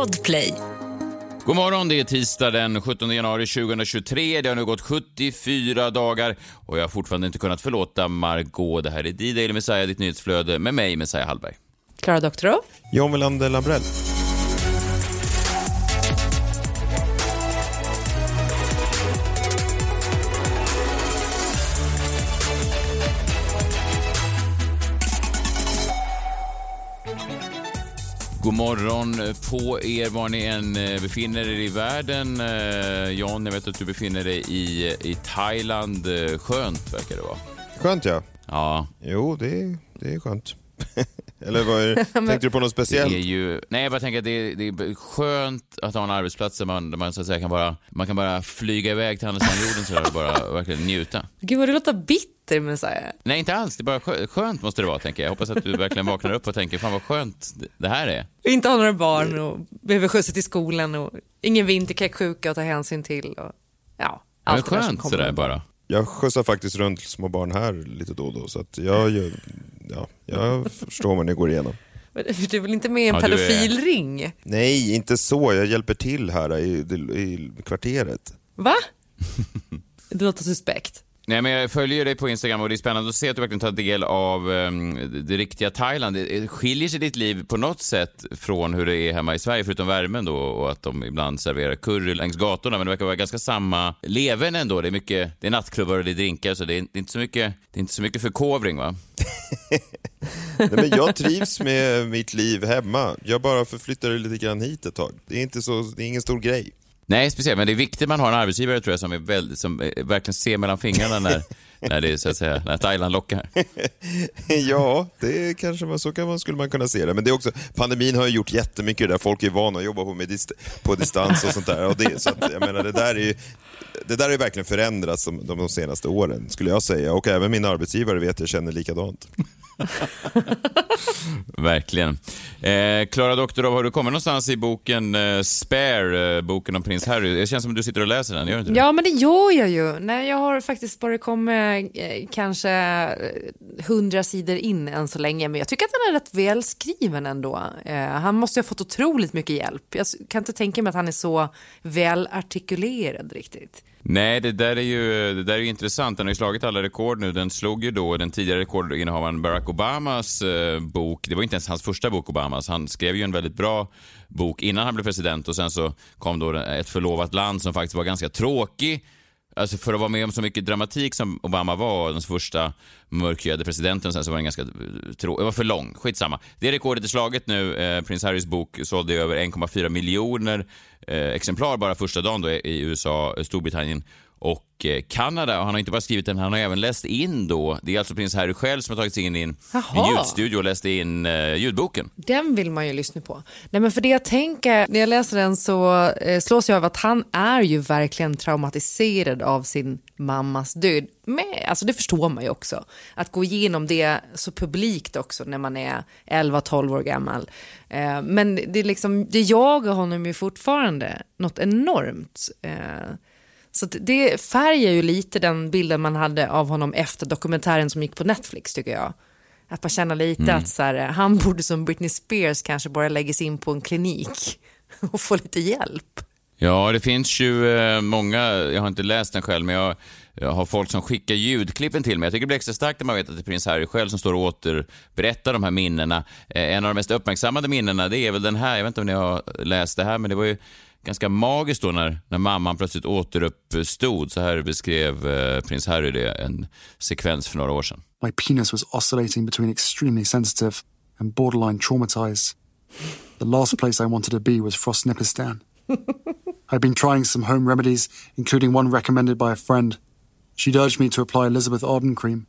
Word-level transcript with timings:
Podplay. 0.00 0.54
God 1.44 1.56
morgon, 1.56 1.88
det 1.88 2.00
är 2.00 2.04
tisdag 2.04 2.50
den 2.50 2.80
17 2.80 3.10
januari 3.10 3.46
2023. 3.46 4.40
Det 4.42 4.48
har 4.48 4.56
nu 4.56 4.64
gått 4.64 4.80
74 4.80 5.90
dagar 5.90 6.36
och 6.66 6.78
jag 6.78 6.82
har 6.82 6.88
fortfarande 6.88 7.26
inte 7.26 7.38
kunnat 7.38 7.60
förlåta 7.60 8.08
Margot. 8.08 8.84
Det 8.84 8.90
här 8.90 9.06
är 9.06 9.12
D-Daily 9.12 9.52
Messiah, 9.52 9.86
ditt 9.86 9.98
nyhetsflöde 9.98 10.58
med 10.58 10.74
mig, 10.74 10.96
Messiah 10.96 11.26
Hallberg. 11.26 11.54
Klara 12.02 12.20
Doktorov. 12.20 12.60
John 12.92 13.12
Welander 13.12 13.48
Lambrell. 13.48 13.82
God 28.42 28.54
morgon 28.54 29.14
på 29.50 29.80
er 29.82 30.10
var 30.10 30.28
ni 30.28 30.44
än 30.44 30.76
eh, 30.76 31.00
befinner 31.02 31.40
er 31.40 31.60
i 31.60 31.68
världen. 31.68 32.40
Eh, 32.40 33.10
John, 33.10 33.46
jag 33.46 33.52
vet 33.52 33.68
att 33.68 33.78
du 33.78 33.84
befinner 33.84 34.24
dig 34.24 34.42
i, 34.48 34.96
i 35.00 35.14
Thailand. 35.14 36.06
Eh, 36.06 36.38
Skönt 36.38 36.94
verkar 36.94 37.16
det 37.16 37.22
vara. 37.22 37.38
Skönt 37.78 38.04
ja. 38.04 38.22
Ja, 38.46 38.86
Jo, 39.04 39.36
det 39.36 39.62
är, 39.62 39.78
det 39.94 40.14
är 40.14 40.20
skönt. 40.20 40.54
Eller 41.46 41.64
vad 41.64 41.82
är? 41.82 41.94
Tänkte 42.26 42.38
du 42.46 42.50
på 42.50 42.60
något 42.60 42.66
det 42.76 42.84
speciellt? 42.84 43.12
är 43.12 43.18
ju... 43.18 43.60
Nej, 43.68 43.82
jag 43.82 43.92
bara 43.92 44.00
tänker 44.00 44.18
att 44.18 44.24
det 44.24 44.30
är, 44.30 44.54
det 44.54 44.84
är 44.84 44.94
skönt 44.94 45.78
att 45.82 45.94
ha 45.94 46.04
en 46.04 46.10
arbetsplats 46.10 46.58
där 46.58 46.66
man, 46.66 46.90
där 46.90 46.98
man 46.98 47.12
så 47.12 47.20
att 47.20 47.26
säga 47.26 47.40
kan 47.40 47.50
bara, 47.50 47.76
man 47.90 48.06
kan 48.06 48.16
bara 48.16 48.42
flyga 48.42 48.90
iväg 48.90 49.18
till 49.18 49.28
andra 49.28 49.40
sidan 49.40 49.68
jorden 49.68 49.84
sådär 49.84 50.06
och 50.06 50.12
bara 50.12 50.52
verkligen 50.52 50.86
njuta. 50.86 51.26
Gud 51.40 51.58
vad 51.58 51.68
du 51.68 51.72
låter 51.72 51.92
bitter 51.92 52.39
Messiah. 52.58 53.12
Nej, 53.24 53.38
inte 53.38 53.54
alls. 53.54 53.76
Det 53.76 53.82
är 53.82 53.84
bara 53.84 53.98
skö- 53.98 54.26
skönt 54.26 54.62
måste 54.62 54.82
det 54.82 54.86
vara, 54.86 54.98
tänker 54.98 55.22
jag. 55.22 55.26
Jag 55.26 55.30
hoppas 55.32 55.50
att 55.50 55.64
du 55.64 55.76
verkligen 55.76 56.06
vaknar 56.06 56.32
upp 56.32 56.46
och 56.48 56.54
tänker, 56.54 56.78
fan 56.78 56.92
vad 56.92 57.02
skönt 57.02 57.54
det 57.78 57.88
här 57.88 58.06
är. 58.06 58.26
Inte 58.44 58.68
ha 58.68 58.76
några 58.76 58.92
barn 58.92 59.38
och 59.38 59.58
behöver 59.70 60.08
skjutsa 60.08 60.32
till 60.32 60.42
skolan 60.42 60.94
och 60.94 61.10
ingen 61.40 61.66
vinterkräksjuka 61.66 62.50
att 62.50 62.54
ta 62.54 62.60
hänsyn 62.62 63.02
till. 63.02 63.26
Och, 63.32 63.52
ja, 63.96 64.24
Men 64.44 64.54
allt 64.54 64.70
det 64.70 64.76
där 64.76 64.82
som 64.82 64.96
skönt 64.96 65.10
sådär 65.10 65.32
bara. 65.32 65.62
Jag 65.86 66.08
skjutsar 66.08 66.42
faktiskt 66.42 66.76
runt 66.76 67.00
små 67.00 67.28
barn 67.28 67.52
här 67.52 67.72
lite 67.72 68.14
då 68.14 68.24
och 68.26 68.34
då, 68.34 68.48
så 68.48 68.60
att 68.60 68.78
jag, 68.78 69.10
gör- 69.10 69.32
ja, 69.88 70.06
jag 70.26 70.72
förstår 70.72 71.16
vad 71.16 71.26
ni 71.26 71.32
går 71.34 71.50
igenom. 71.50 71.72
Du 72.50 72.56
är 72.56 72.60
väl 72.60 72.72
inte 72.72 72.88
med 72.88 73.02
i 73.02 73.08
en 73.08 73.14
Ja, 73.14 73.28
du 73.28 73.32
är- 73.34 73.48
pedofilring? 73.48 74.32
Nej, 74.42 74.94
inte 74.94 75.16
så. 75.16 75.52
Jag 75.54 75.66
hjälper 75.66 75.94
till 75.94 76.30
här 76.30 76.58
i, 76.58 76.70
i 77.20 77.50
kvarteret. 77.64 78.34
Va? 78.54 78.74
Det 80.10 80.24
låter 80.24 80.44
suspekt. 80.44 81.04
Nej, 81.30 81.42
men 81.42 81.52
jag 81.52 81.70
följer 81.70 82.04
dig 82.04 82.14
på 82.14 82.28
Instagram 82.28 82.60
och 82.60 82.68
det 82.68 82.74
är 82.74 82.76
spännande 82.76 83.08
att 83.08 83.14
se 83.14 83.28
att 83.28 83.36
du 83.36 83.40
verkligen 83.40 83.60
tar 83.60 83.72
del 83.72 84.04
av 84.04 84.48
um, 84.48 85.26
det, 85.26 85.36
riktiga 85.36 85.70
Thailand. 85.70 86.16
Skiljer 86.50 86.88
sig 86.88 86.98
ditt 86.98 87.16
liv 87.16 87.44
på 87.48 87.56
något 87.56 87.82
sätt 87.82 88.24
från 88.30 88.74
hur 88.74 88.86
det 88.86 88.96
är 88.96 89.12
hemma 89.12 89.34
i 89.34 89.38
Sverige, 89.38 89.64
förutom 89.64 89.86
värmen 89.86 90.24
då 90.24 90.36
och 90.36 90.70
att 90.70 90.82
de 90.82 91.04
ibland 91.04 91.40
serverar 91.40 91.74
curry 91.74 92.14
längs 92.14 92.36
gatorna, 92.36 92.78
men 92.78 92.86
det 92.86 92.90
verkar 92.90 93.04
vara 93.04 93.16
ganska 93.16 93.38
samma 93.38 93.94
leven 94.02 94.54
ändå. 94.54 94.80
Det 94.80 94.88
är 94.88 94.92
mycket, 94.92 95.40
det 95.40 95.46
är 95.46 95.50
nattklubbar 95.50 95.98
och 95.98 96.04
det 96.04 96.10
är 96.10 96.14
drinkar, 96.14 96.54
så 96.54 96.64
det 96.64 96.74
är, 96.74 96.80
det 96.80 96.96
är 96.96 96.98
inte 96.98 97.12
så 97.12 97.18
mycket, 97.18 97.54
det 97.72 97.78
är 97.78 97.80
inte 97.80 97.94
så 97.94 98.02
mycket 98.02 98.22
förkovring 98.22 98.76
va? 98.76 98.94
Nej, 100.58 100.70
men 100.72 100.90
jag 100.90 101.16
trivs 101.16 101.60
med 101.60 102.08
mitt 102.08 102.34
liv 102.34 102.64
hemma. 102.64 103.16
Jag 103.24 103.40
bara 103.40 103.64
förflyttar 103.64 104.10
det 104.10 104.18
lite 104.18 104.46
grann 104.46 104.60
hit 104.60 104.86
ett 104.86 104.94
tag. 104.94 105.12
Det 105.26 105.38
är, 105.38 105.42
inte 105.42 105.62
så, 105.62 105.82
det 105.96 106.02
är 106.02 106.06
ingen 106.06 106.22
stor 106.22 106.38
grej. 106.38 106.70
Nej, 107.10 107.30
speciellt, 107.30 107.58
men 107.58 107.66
det 107.66 107.72
är 107.72 107.76
viktigt 107.76 108.02
att 108.02 108.08
man 108.08 108.20
har 108.20 108.28
en 108.28 108.34
arbetsgivare 108.34 108.80
tror 108.80 108.92
jag 108.92 109.00
som, 109.00 109.12
är 109.12 109.18
väldigt, 109.18 109.58
som 109.58 109.80
eh, 109.80 110.04
verkligen 110.04 110.34
ser 110.34 110.58
mellan 110.58 110.78
fingrarna 110.78 111.18
när, 111.18 111.42
när 111.80 112.00
det 112.00 112.12
är 112.12 112.16
så 112.16 112.28
att 112.28 112.36
säga, 112.36 112.62
när 112.66 112.76
Thailand 112.76 113.12
lockar. 113.12 113.48
Ja, 114.68 115.08
det 115.20 115.58
kanske 115.58 115.86
man, 115.86 115.98
så 115.98 116.12
kan 116.12 116.28
man, 116.28 116.38
skulle 116.38 116.56
man 116.56 116.70
kunna 116.70 116.88
se 116.88 117.06
det. 117.06 117.14
Men 117.14 117.24
det 117.24 117.30
är 117.30 117.32
också, 117.32 117.52
pandemin 117.74 118.14
har 118.14 118.26
ju 118.26 118.32
gjort 118.32 118.52
jättemycket 118.52 119.08
där. 119.08 119.18
Folk 119.18 119.42
är 119.42 119.50
vana 119.50 119.78
att 119.78 119.84
jobba 119.84 120.04
på, 120.04 120.14
med 120.14 120.28
dist, 120.28 120.52
på 120.82 120.94
distans 120.94 121.44
och 121.44 121.50
sånt 121.50 121.66
där. 121.66 121.86
Och 121.86 121.96
det, 121.96 122.22
så 122.22 122.30
att, 122.30 122.52
jag 122.52 122.60
menar, 122.60 122.82
det 122.82 122.92
där 122.92 123.14
är 123.14 123.20
ju, 123.20 123.34
det 124.06 124.16
där 124.16 124.30
har 124.30 124.38
verkligen 124.38 124.64
förändrats 124.64 125.24
de, 125.24 125.46
de 125.46 125.68
senaste 125.68 126.08
åren, 126.08 126.50
skulle 126.50 126.70
jag 126.70 126.82
säga. 126.82 127.12
Och 127.12 127.26
även 127.28 127.50
min 127.50 127.64
arbetsgivare 127.64 128.18
vet 128.18 128.40
jag 128.40 128.48
känner 128.48 128.72
likadant. 128.72 129.28
Verkligen. 131.58 132.18
Eh, 132.62 133.06
Klara 133.06 133.36
Doktorov, 133.36 133.72
har 133.72 133.84
du 133.84 133.90
kommit 133.90 134.12
någonstans 134.12 134.48
i 134.48 134.56
boken 134.56 135.14
eh, 135.14 135.42
Spare, 135.42 136.36
eh, 136.36 136.42
boken 136.42 136.76
om 136.76 136.82
prins 136.82 137.06
Harry? 137.06 137.34
Det 137.34 137.46
känns 137.46 137.62
som 137.62 137.74
du 137.74 137.82
sitter 137.82 138.00
och 138.00 138.06
läser 138.06 138.34
den, 138.34 138.48
gör 138.48 138.54
du 138.54 138.60
inte 138.60 138.72
det? 138.72 138.78
Ja, 138.78 138.92
men 138.92 139.04
det 139.04 139.10
gör 139.10 139.52
jag 139.52 139.68
ju. 139.68 139.98
Nej, 139.98 140.28
jag 140.28 140.36
har 140.36 140.60
faktiskt 140.60 141.00
bara 141.00 141.18
kommit 141.18 141.90
eh, 141.94 142.28
kanske 142.30 142.70
eh, 142.70 143.84
hundra 143.86 144.22
sidor 144.22 144.56
in 144.56 144.88
än 144.88 145.08
så 145.08 145.18
länge, 145.18 145.48
men 145.48 145.58
jag 145.58 145.68
tycker 145.68 145.84
att 145.84 145.92
den 145.92 146.14
är 146.14 146.20
rätt 146.20 146.34
välskriven 146.34 147.26
ändå. 147.26 147.62
Eh, 147.84 147.94
han 147.96 148.34
måste 148.34 148.60
ju 148.60 148.62
ha 148.62 148.68
fått 148.68 148.80
otroligt 148.80 149.32
mycket 149.32 149.56
hjälp. 149.56 149.94
Jag 149.94 150.06
kan 150.28 150.40
inte 150.40 150.52
tänka 150.52 150.82
mig 150.82 150.88
att 150.88 150.94
han 150.96 151.08
är 151.08 151.12
så 151.12 151.48
välartikulerad 151.82 153.32
riktigt. 153.32 153.84
Nej, 154.02 154.40
det 154.40 154.52
där 154.52 154.76
är 154.76 154.80
ju 154.80 155.34
det 155.34 155.44
där 155.44 155.54
är 155.54 155.58
ju 155.58 155.66
intressant. 155.66 156.18
Den 156.18 156.26
har 156.26 156.30
ju 156.30 156.34
slagit 156.34 156.64
alla 156.64 156.82
rekord 156.82 157.20
nu. 157.20 157.32
Den 157.32 157.50
slog 157.50 157.84
ju 157.84 157.90
då 157.90 158.16
den 158.16 158.30
tidigare 158.30 158.60
rekordinnehavaren 158.60 159.42
Barack 159.42 159.68
Obamas 159.70 160.42
eh, 160.42 160.80
bok. 160.80 161.28
Det 161.28 161.34
var 161.34 161.42
inte 161.42 161.54
ens 161.54 161.68
hans 161.68 161.82
första 161.82 162.10
bok, 162.10 162.28
Obamas. 162.28 162.68
Han 162.68 162.88
skrev 162.88 163.16
ju 163.16 163.22
en 163.22 163.32
väldigt 163.32 163.54
bra 163.54 163.88
bok 164.28 164.62
innan 164.62 164.84
han 164.84 164.94
blev 164.94 165.04
president 165.04 165.48
och 165.48 165.56
sen 165.56 165.70
så 165.70 165.94
kom 166.18 166.38
då 166.38 166.54
ett 166.54 166.88
förlovat 166.88 167.34
land 167.34 167.62
som 167.62 167.74
faktiskt 167.74 167.94
var 167.94 168.04
ganska 168.04 168.28
tråkig. 168.28 169.04
Alltså 169.56 169.76
för 169.76 169.94
att 169.94 170.00
vara 170.00 170.08
med 170.08 170.24
om 170.24 170.32
så 170.32 170.42
mycket 170.42 170.66
dramatik 170.66 171.14
som 171.14 171.40
Obama 171.42 171.74
var, 171.74 172.12
den 172.12 172.20
första 172.20 172.72
mörkhyade 173.08 173.64
presidenten, 173.64 174.12
sen 174.12 174.24
så 174.24 174.30
var 174.30 174.38
den 174.38 174.44
ganska 174.44 174.62
eh, 174.62 174.68
tråkig. 175.18 175.40
det 175.40 175.44
var 175.44 175.52
för 175.52 175.64
lång. 175.64 175.94
Skitsamma. 175.94 176.40
Det 176.58 176.72
rekordet 176.72 177.04
är 177.04 177.08
slaget 177.08 177.46
nu. 177.46 177.74
Eh, 177.74 178.02
Prins 178.02 178.22
Harrys 178.22 178.46
bok 178.46 178.80
sålde 178.82 179.14
över 179.14 179.36
1,4 179.36 179.88
miljoner 179.88 180.66
eh, 181.06 181.28
exemplar 181.28 181.76
bara 181.76 181.94
första 181.94 182.20
dagen 182.20 182.40
då 182.40 182.50
i 182.50 182.80
USA, 182.80 183.34
Storbritannien 183.42 184.04
och 184.40 184.84
eh, 184.84 185.02
Kanada. 185.08 185.58
Och 185.58 185.64
han 185.64 185.74
har 185.74 185.78
inte 185.78 185.90
bara 185.90 186.00
skrivit 186.00 186.26
den, 186.26 186.38
han 186.38 186.52
har 186.52 186.60
även 186.60 186.80
läst 186.80 187.04
in 187.04 187.48
då. 187.48 187.78
Det 187.82 187.94
är 187.94 187.98
alltså 187.98 188.14
prins 188.14 188.34
Harry 188.34 188.54
själv 188.54 188.80
som 188.80 188.96
har 188.96 189.02
tagit 189.02 189.14
sig 189.14 189.22
in 189.22 189.36
i 189.36 189.42
en, 189.42 189.56
en 189.72 190.10
ljudstudio 190.10 190.56
och 190.56 190.64
läst 190.64 190.84
in 190.84 191.26
eh, 191.26 191.54
ljudboken. 191.54 192.10
Den 192.16 192.54
vill 192.54 192.70
man 192.70 192.86
ju 192.86 192.92
lyssna 192.92 193.20
på. 193.20 193.42
Nej, 193.70 193.80
men 193.80 193.92
för 193.92 194.00
det 194.00 194.08
jag 194.08 194.24
tänker, 194.24 194.86
när 194.88 195.00
jag 195.00 195.08
läser 195.08 195.36
den 195.36 195.56
så 195.56 196.08
eh, 196.10 196.40
slås 196.40 196.68
jag 196.68 196.76
av 196.76 196.84
att 196.84 196.96
han 196.96 197.24
är 197.32 197.62
ju 197.62 197.78
verkligen 197.78 198.36
traumatiserad 198.36 199.42
av 199.42 199.62
sin 199.62 199.98
mammas 200.16 200.74
död. 200.74 201.06
Men, 201.24 201.44
alltså 201.66 201.84
det 201.86 201.92
förstår 201.92 202.28
man 202.28 202.44
ju 202.44 202.50
också. 202.50 202.84
Att 203.14 203.32
gå 203.32 203.44
igenom 203.44 203.86
det 203.86 204.20
så 204.34 204.52
publikt 204.52 205.16
också 205.16 205.44
när 205.44 205.58
man 205.58 205.76
är 205.76 206.04
11-12 206.26 206.92
år 206.92 207.02
gammal. 207.02 207.50
Eh, 207.88 208.22
men 208.22 208.54
det, 208.54 208.80
är 208.80 208.84
liksom, 208.84 209.26
det 209.26 209.40
jagar 209.40 209.92
honom 209.92 210.26
ju 210.26 210.34
fortfarande 210.34 211.22
något 211.38 211.58
enormt. 211.58 212.48
Eh, 212.62 212.72
så 213.72 213.86
det 213.86 214.40
färgar 214.40 214.90
ju 214.90 215.02
lite 215.02 215.38
den 215.38 215.70
bilden 215.70 216.00
man 216.00 216.16
hade 216.16 216.50
av 216.50 216.68
honom 216.68 216.94
efter 216.94 217.26
dokumentären 217.26 217.90
som 217.90 218.02
gick 218.02 218.16
på 218.16 218.24
Netflix 218.24 218.74
tycker 218.74 218.90
jag. 218.90 219.12
Att 219.68 219.82
man 219.82 219.90
känner 219.90 220.14
lite 220.14 220.54
att 220.54 220.68
så 220.68 220.82
här, 220.82 220.94
han 220.94 221.36
borde 221.36 221.62
som 221.62 221.84
Britney 221.84 222.08
Spears 222.08 222.62
kanske 222.62 222.88
börja 222.88 223.08
lägga 223.08 223.32
sig 223.32 223.46
in 223.46 223.58
på 223.58 223.72
en 223.72 223.80
klinik 223.80 224.60
och 225.12 225.20
få 225.20 225.34
lite 225.34 225.60
hjälp. 225.60 226.20
Ja, 226.62 226.92
det 226.92 227.00
finns 227.00 227.40
ju 227.40 227.78
eh, 227.78 228.00
många, 228.00 228.38
jag 228.54 228.80
har 228.80 228.88
inte 228.88 229.02
läst 229.02 229.32
den 229.32 229.42
själv, 229.42 229.64
men 229.64 229.74
jag, 229.74 229.96
jag 230.34 230.52
har 230.52 230.66
folk 230.66 230.90
som 230.90 231.02
skickar 231.02 231.34
ljudklippen 231.34 232.02
till 232.02 232.18
mig. 232.18 232.26
Jag 232.26 232.32
tycker 232.32 232.40
det 232.40 232.46
blir 232.46 232.56
extra 232.56 232.74
starkt 232.74 233.00
när 233.00 233.04
man 233.04 233.16
vet 233.16 233.28
att 233.28 233.36
det 233.36 233.40
är 233.40 233.44
prins 233.44 233.66
Harry 233.66 233.86
själv 233.86 234.08
som 234.08 234.18
står 234.18 234.34
och 234.34 234.40
återberättar 234.40 235.52
de 235.52 235.62
här 235.62 235.70
minnena. 235.70 236.24
Eh, 236.48 236.62
en 236.62 236.84
av 236.84 236.90
de 236.90 236.94
mest 236.94 237.10
uppmärksammade 237.10 237.68
minnena, 237.68 238.08
det 238.08 238.18
är 238.18 238.32
väl 238.32 238.42
den 238.42 238.56
här, 238.56 238.76
jag 238.76 238.84
vet 238.84 238.88
inte 238.88 239.00
om 239.00 239.06
ni 239.06 239.12
har 239.12 239.42
läst 239.64 239.96
det 239.96 240.04
här, 240.04 240.18
men 240.18 240.28
det 240.28 240.34
var 240.34 240.44
ju 240.44 240.56
ganska 241.04 241.28
magiskt 241.28 241.82
då 241.82 241.92
när, 241.92 242.20
när 242.28 242.38
mamman 242.38 242.76
plötsligt 242.76 243.04
återuppstod. 243.04 244.32
Så 244.32 244.40
här 244.40 244.62
beskrev 244.62 245.26
eh, 245.26 245.60
prins 245.60 245.86
Harry 245.86 246.10
det, 246.10 246.32
en 246.32 246.66
sekvens 246.98 247.48
för 247.48 247.58
några 247.58 247.72
år 247.72 247.82
sedan. 247.82 248.02
My 248.22 248.32
penis 248.32 248.72
was 248.72 248.84
oscillating 248.92 249.46
between 249.46 249.70
extremely 249.70 250.24
sensitive 250.24 250.76
and 251.18 251.34
borderline 251.34 251.78
traumatized. 251.78 252.56
The 253.38 253.44
last 253.44 253.78
place 253.78 254.04
I 254.04 254.06
wanted 254.06 254.30
to 254.30 254.40
be 254.40 254.60
was 254.60 254.76
Frostnipistan. 254.76 255.60
I'd 256.72 256.80
been 256.80 256.94
trying 256.94 257.24
some 257.24 257.46
home 257.46 257.68
remedies, 257.68 258.08
including 258.36 258.72
one 258.72 258.90
recommended 258.90 259.38
by 259.38 259.52
a 259.52 259.56
friend. 259.56 259.96
She'd 260.54 260.76
urged 260.76 261.00
me 261.00 261.08
to 261.08 261.22
apply 261.22 261.46
Elizabeth 261.46 261.82
Arden 261.82 262.14
cream. 262.14 262.46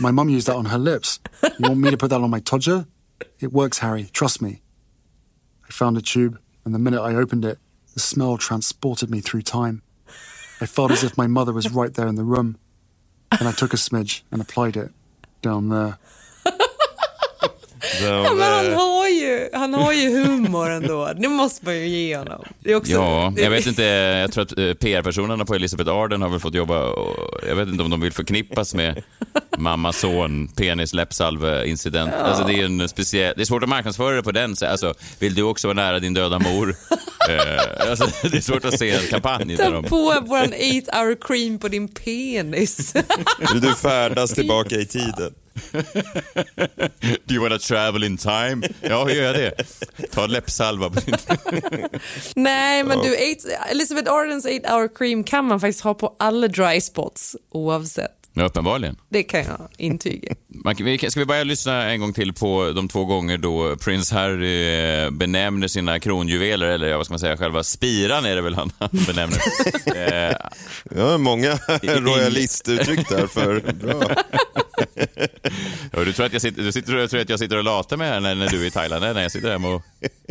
My 0.00 0.10
mum 0.10 0.28
used 0.28 0.46
that 0.46 0.56
on 0.56 0.66
her 0.66 0.78
lips. 0.78 1.20
You 1.42 1.68
want 1.68 1.80
me 1.80 1.90
to 1.90 1.96
put 1.96 2.10
that 2.10 2.20
on 2.20 2.30
my 2.30 2.40
todger? 2.40 2.86
It 3.40 3.52
works, 3.52 3.78
Harry. 3.78 4.08
Trust 4.12 4.42
me. 4.42 4.62
I 5.68 5.72
found 5.72 5.96
a 5.96 6.02
tube, 6.02 6.38
and 6.64 6.74
the 6.74 6.78
minute 6.78 7.00
I 7.00 7.14
opened 7.14 7.44
it, 7.44 7.58
the 7.94 8.00
smell 8.00 8.38
transported 8.38 9.10
me 9.10 9.20
through 9.20 9.42
time. 9.42 9.82
I 10.60 10.66
felt 10.66 10.90
as 10.92 11.04
if 11.04 11.16
my 11.16 11.26
mother 11.26 11.52
was 11.52 11.68
right 11.70 11.94
there 11.94 12.08
in 12.08 12.16
the 12.16 12.22
room. 12.24 12.56
And 13.30 13.48
I 13.48 13.52
took 13.52 13.72
a 13.74 13.76
smidge 13.76 14.22
and 14.30 14.42
applied 14.42 14.76
it 14.76 14.90
down 15.42 15.68
there. 15.70 15.94
Ja, 18.02 18.34
men 18.34 18.40
han, 18.52 18.72
har 18.74 19.08
ju, 19.08 19.48
han 19.52 19.74
har 19.74 19.92
ju 19.92 20.10
humor 20.10 20.70
ändå. 20.70 21.12
Det 21.16 21.28
måste 21.28 21.64
man 21.64 21.74
ju 21.74 21.86
ge 21.88 22.16
honom. 22.16 22.44
Det 22.60 22.72
är 22.72 22.76
också, 22.76 22.92
Ja, 22.92 23.32
jag 23.36 23.50
vet 23.50 23.66
inte. 23.66 23.82
Jag 23.82 24.32
tror 24.32 24.44
att 24.44 24.58
eh, 24.58 24.72
PR-personerna 24.74 25.44
på 25.44 25.54
Elizabeth 25.54 25.90
Arden 25.90 26.22
har 26.22 26.28
väl 26.28 26.40
fått 26.40 26.54
jobba 26.54 26.86
och 26.86 27.40
jag 27.48 27.56
vet 27.56 27.68
inte 27.68 27.82
om 27.82 27.90
de 27.90 28.00
vill 28.00 28.12
förknippas 28.12 28.74
med 28.74 29.02
mamma, 29.62 29.92
son, 29.92 30.48
penis, 30.56 30.92
läppsalve, 30.92 31.66
incident. 31.66 32.12
Alltså 32.14 32.44
det 32.44 32.54
är 32.54 32.64
en 32.64 32.88
speciell, 32.88 33.32
det 33.36 33.42
är 33.42 33.46
svårt 33.46 33.62
att 33.62 33.68
marknadsföra 33.68 34.16
det 34.16 34.22
på 34.22 34.32
den. 34.32 34.56
så- 34.56 34.66
Alltså, 34.66 34.94
vill 35.18 35.34
du 35.34 35.42
också 35.42 35.68
vara 35.68 35.74
nära 35.74 35.98
din 36.00 36.14
döda 36.14 36.38
mor? 36.38 36.68
eh, 37.30 37.90
alltså, 37.90 38.06
det 38.22 38.36
är 38.36 38.40
svårt 38.40 38.64
att 38.64 38.78
se 38.78 38.90
en 38.90 39.06
kampanj 39.10 39.56
Ta 39.56 39.70
de... 39.70 39.84
på 39.84 39.96
våran 40.26 40.52
8 40.88 40.98
hour 40.98 41.16
cream 41.20 41.58
på 41.58 41.68
din 41.68 41.88
penis. 41.88 42.94
Vill 43.52 43.60
du 43.60 43.74
färdas 43.74 44.30
tillbaka 44.34 44.74
i 44.74 44.86
tiden? 44.86 45.34
Do 47.24 47.34
you 47.34 47.42
wanna 47.42 47.58
travel 47.58 48.04
in 48.04 48.16
time? 48.16 48.62
Ja, 48.80 49.04
hur 49.04 49.14
gör 49.14 49.24
jag 49.24 49.34
det? 49.34 49.54
Ta 50.10 50.26
läppsalva 50.26 50.90
på 50.90 51.00
din... 51.00 51.14
Nej, 52.36 52.84
men 52.84 52.98
du, 53.02 53.16
eight, 53.16 53.44
Elizabeth 53.70 54.12
Ardens 54.12 54.44
8 54.44 54.74
hour 54.74 54.88
cream 54.98 55.24
kan 55.24 55.44
man 55.44 55.60
faktiskt 55.60 55.80
ha 55.84 55.94
på 55.94 56.16
alla 56.18 56.48
dry 56.48 56.80
spots 56.80 57.36
oavsett. 57.50 58.10
Uppenbarligen. 58.34 58.96
Det 59.08 59.22
kan 59.22 59.40
jag 59.40 59.68
intyga. 59.78 60.34
Ska 61.10 61.20
vi 61.20 61.26
börja 61.26 61.44
lyssna 61.44 61.90
en 61.90 62.00
gång 62.00 62.12
till 62.12 62.32
på 62.32 62.72
de 62.76 62.88
två 62.88 63.04
gånger 63.04 63.38
då 63.38 63.76
prins 63.76 64.10
Harry 64.12 64.74
eh, 65.04 65.10
benämner 65.10 65.68
sina 65.68 66.00
kronjuveler, 66.00 66.66
eller 66.66 66.96
vad 66.96 67.06
ska 67.06 67.12
man 67.12 67.18
säga, 67.18 67.36
själva 67.36 67.62
spiran 67.62 68.24
är 68.24 68.34
det 68.36 68.42
väl 68.42 68.54
han 68.54 68.70
benämner. 69.06 69.40
eh, 70.30 70.36
Ja, 70.96 71.18
många 71.18 71.58
royalistuttryck 71.82 73.08
där 73.08 73.26
för 73.26 73.60
bra. 73.72 74.02
ja, 75.92 76.04
du 76.04 76.12
tror 76.12 76.26
att 76.26 76.32
jag 76.32 76.42
sitter, 76.42 76.62
du 76.62 76.72
sitter, 76.72 76.92
du 76.92 77.08
tror 77.08 77.20
att 77.20 77.28
jag 77.28 77.38
sitter 77.38 77.56
och 77.56 77.64
latar 77.64 77.96
mig 77.96 78.08
här 78.08 78.20
när, 78.20 78.34
när 78.34 78.48
du 78.48 78.62
är 78.62 78.66
i 78.66 78.70
Thailand? 78.70 79.02
Nej, 79.04 79.14
när 79.14 79.22
jag 79.22 79.32
sitter 79.32 79.50
hemma 79.50 79.68
och 79.68 79.82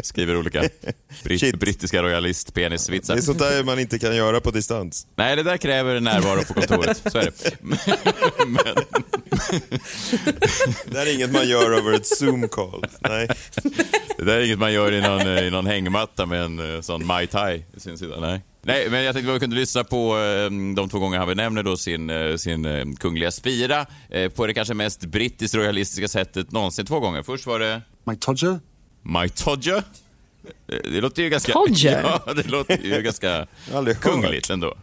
skriver 0.04 0.38
olika 0.38 0.64
britt, 1.24 1.60
brittiska 1.60 2.04
royalist-penisvitsar. 2.04 3.14
Det 3.16 3.20
är 3.20 3.24
sånt 3.24 3.40
där 3.40 3.64
man 3.64 3.80
inte 3.80 4.00
kan 4.00 4.16
göra 4.16 4.40
på 4.42 4.52
distans. 4.52 5.08
Nej, 5.16 5.36
det 5.36 5.44
där 5.44 5.58
kräver 5.58 6.00
närvaro 6.00 6.44
på 6.44 6.54
kontoret. 6.54 7.02
Så 7.12 7.18
är 7.18 7.24
det. 7.24 7.91
Men, 8.48 8.76
Det 10.86 10.98
här 10.98 11.06
är 11.06 11.14
inget 11.16 11.32
man 11.32 11.48
gör 11.48 11.72
över 11.72 11.94
ett 11.94 12.06
zoom-call. 12.06 12.86
Nej. 13.00 13.28
Det 14.18 14.24
där 14.24 14.38
är 14.38 14.46
inget 14.46 14.60
man 14.60 14.74
gör 14.74 14.92
i 14.92 15.02
någon, 15.02 15.28
eh, 15.38 15.44
i 15.44 15.50
någon 15.50 15.66
hängmatta 15.66 16.26
med 16.26 16.42
en 16.42 16.76
eh, 16.76 16.82
sån 16.82 17.06
Mai 17.06 17.28
Tai 17.28 17.66
i 17.78 17.80
sin 17.80 17.98
sida. 17.98 18.20
Nej. 18.20 18.42
Nej, 18.64 18.90
men 18.90 19.04
jag 19.04 19.16
tänkte 19.16 19.32
att 19.32 19.36
vi 19.36 19.40
kunde 19.40 19.56
lyssna 19.56 19.84
på 19.84 20.18
eh, 20.20 20.74
de 20.76 20.90
två 20.90 21.00
gånger 21.00 21.18
han 21.18 21.28
benämner 21.28 21.64
då 21.64 21.78
sin, 21.78 22.12
sin 22.38 22.96
kungliga 22.96 23.32
spira 23.32 23.86
på 24.36 24.48
det 24.48 24.54
kanske 24.54 24.74
mest 24.74 25.06
brittiskt 25.06 25.56
royalistiska 25.56 26.08
sättet 26.08 26.52
någonsin. 26.52 26.86
Två 26.86 27.00
gånger. 27.00 27.24
Först 27.24 27.46
var 27.46 27.60
det 27.60 27.82
My 28.04 28.16
Todger? 28.16 28.60
My 29.02 29.30
Todger. 29.30 29.84
Det 30.66 31.02
låter 31.02 31.24
ju 31.24 31.30
ganska... 31.30 31.54
Todger? 31.54 32.02
Ja, 32.26 32.34
det 32.34 32.48
låter 32.48 32.78
ju 32.84 33.02
ganska 33.02 33.48
kungligt 34.00 34.50
ändå. 34.50 34.76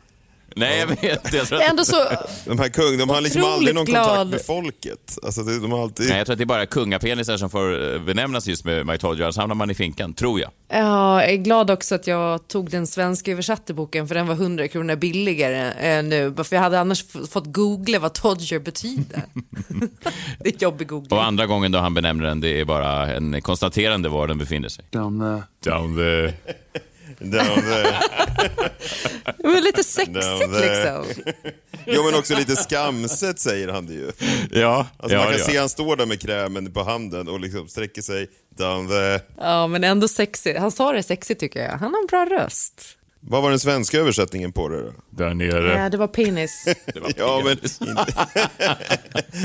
Nej, 0.56 0.78
jag 0.78 0.86
vet. 0.86 1.02
Jag 1.34 1.46
tror 1.46 1.58
Det 1.58 1.64
är 1.64 1.70
ändå 1.70 1.84
så... 1.84 2.04
De 2.44 2.58
här 2.58 2.68
kung, 2.68 2.98
de 2.98 3.08
har 3.08 3.20
liksom 3.20 3.42
Otroligt 3.42 3.56
aldrig 3.56 3.74
någon 3.74 3.84
glad. 3.84 4.06
kontakt 4.08 4.30
med 4.30 4.42
folket. 4.46 5.18
Alltså, 5.22 5.42
det, 5.42 5.60
de 5.60 5.72
har 5.72 5.82
alltid... 5.82 6.08
nej, 6.08 6.18
jag 6.18 6.26
tror 6.26 6.34
att 6.34 6.38
det 6.38 6.44
är 6.44 6.46
bara 6.46 6.66
kungapenisar 6.66 7.36
som 7.36 7.50
får 7.50 7.94
eh, 7.94 8.00
benämnas 8.02 8.46
just 8.46 8.64
med 8.64 8.86
My 8.86 8.98
Todger. 8.98 9.22
Annars 9.24 9.36
hamnar 9.36 9.54
man 9.54 9.70
i 9.70 9.74
finkan, 9.74 10.14
tror 10.14 10.40
jag. 10.40 10.50
Ja, 10.68 11.22
jag 11.22 11.32
är 11.32 11.36
glad 11.36 11.70
också 11.70 11.94
att 11.94 12.06
jag 12.06 12.48
tog 12.48 12.70
den 12.70 12.86
svenska 12.86 13.32
översatte 13.32 13.74
boken 13.74 14.08
för 14.08 14.14
den 14.14 14.26
var 14.26 14.34
100 14.34 14.68
kronor 14.68 14.96
billigare 14.96 15.72
eh, 15.98 16.02
nu. 16.04 16.34
För 16.44 16.56
jag 16.56 16.62
hade 16.62 16.80
annars 16.80 17.04
f- 17.14 17.20
fått 17.30 17.52
googla 17.52 17.98
vad 17.98 18.12
Todger 18.12 18.58
betyder. 18.58 19.22
det 20.40 20.48
är 20.48 20.62
jobbig 20.62 20.88
googling. 20.88 21.12
Och 21.18 21.24
andra 21.24 21.46
gången 21.46 21.72
då 21.72 21.78
han 21.78 21.94
benämner 21.94 22.24
den, 22.26 22.40
det 22.40 22.60
är 22.60 22.64
bara 22.64 23.14
en 23.16 23.42
konstaterande 23.42 24.08
var 24.08 24.26
den 24.26 24.38
befinner 24.38 24.68
sig. 24.68 24.84
Down 24.90 25.20
there. 25.20 25.72
Down 25.72 25.96
there. 25.96 26.34
Down 27.20 27.62
there. 27.62 27.98
Men 29.44 29.62
lite 29.62 29.84
sexigt 29.84 30.20
Down 30.20 30.52
there. 30.52 31.02
liksom. 31.04 31.32
Jo, 31.90 32.02
men 32.04 32.14
också 32.14 32.34
lite 32.34 32.56
skamset 32.56 33.40
säger 33.40 33.68
han 33.68 33.86
det 33.86 33.92
ju. 33.94 34.12
Ja, 34.50 34.86
Alltså, 34.96 35.16
ja, 35.16 35.22
man 35.24 35.30
kan 35.32 35.38
ja. 35.40 35.44
se 35.46 35.58
han 35.58 35.68
står 35.68 35.96
där 35.96 36.06
med 36.06 36.20
krämen 36.20 36.72
på 36.72 36.82
handen 36.82 37.28
och 37.28 37.40
liksom 37.40 37.68
sträcker 37.68 38.02
sig 38.02 38.28
down 38.58 38.88
there. 38.88 39.20
Ja, 39.38 39.66
men 39.66 39.84
ändå 39.84 40.08
sexigt. 40.08 40.58
Han 40.58 40.70
sa 40.70 40.92
det 40.92 41.02
sexigt 41.02 41.40
tycker 41.40 41.62
jag. 41.62 41.70
Han 41.70 41.94
har 41.94 42.00
en 42.00 42.06
bra 42.06 42.38
röst. 42.38 42.97
Vad 43.30 43.42
var 43.42 43.50
den 43.50 43.58
svenska 43.60 43.98
översättningen 43.98 44.52
på 44.52 44.68
det 44.68 44.82
då? 44.82 44.92
Där 45.10 45.34
nere. 45.34 45.78
Ja, 45.78 45.88
det 45.88 45.96
var 45.96 46.08
penis. 46.08 46.64
Det 46.94 47.00
var 47.00 47.12
Ja, 47.16 47.42
men 47.44 47.56
penis. 47.56 47.80
inte... 47.80 48.14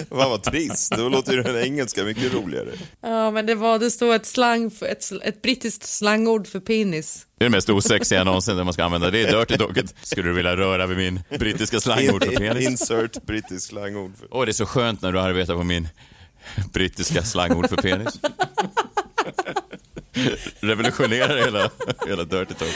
Vad 0.09 0.29
vad 0.29 0.43
trist. 0.43 0.91
Då 0.97 1.09
låter 1.09 1.33
ju 1.33 1.43
den 1.43 1.57
engelska 1.63 2.03
mycket 2.03 2.33
roligare. 2.33 2.69
Ja, 3.01 3.31
men 3.31 3.45
det 3.45 3.55
var, 3.55 3.79
det 3.79 3.91
stod 3.91 4.13
ett 4.15 4.25
slang, 4.25 4.71
för, 4.71 4.85
ett, 4.85 5.11
ett 5.23 5.41
brittiskt 5.41 5.83
slangord 5.83 6.47
för 6.47 6.59
penis. 6.59 7.25
Det 7.37 7.45
är 7.45 7.49
det 7.49 7.55
mest 7.55 7.69
osexiga 7.69 8.23
någonsin 8.23 8.55
när 8.55 8.63
man 8.63 8.73
ska 8.73 8.83
använda 8.83 9.11
det. 9.11 9.21
är 9.21 9.37
Dirty 9.39 9.55
Docket. 9.55 9.95
Skulle 10.01 10.29
du 10.29 10.33
vilja 10.33 10.57
röra 10.57 10.87
vid 10.87 10.97
min 10.97 11.19
brittiska 11.39 11.79
slangord 11.79 12.23
för 12.23 12.31
penis? 12.31 12.69
Insert 12.69 13.25
brittisk 13.25 13.67
slangord. 13.67 14.11
För... 14.19 14.27
Åh, 14.31 14.45
det 14.45 14.51
är 14.51 14.53
så 14.53 14.65
skönt 14.65 15.01
när 15.01 15.11
du 15.11 15.19
arbetar 15.19 15.55
på 15.55 15.63
min 15.63 15.87
brittiska 16.73 17.23
slangord 17.23 17.69
för 17.69 17.77
penis. 17.77 18.19
Revolutionerar 20.59 21.37
hela, 21.37 21.69
hela 22.07 22.23
Dirty 22.23 22.53
Talk. 22.53 22.75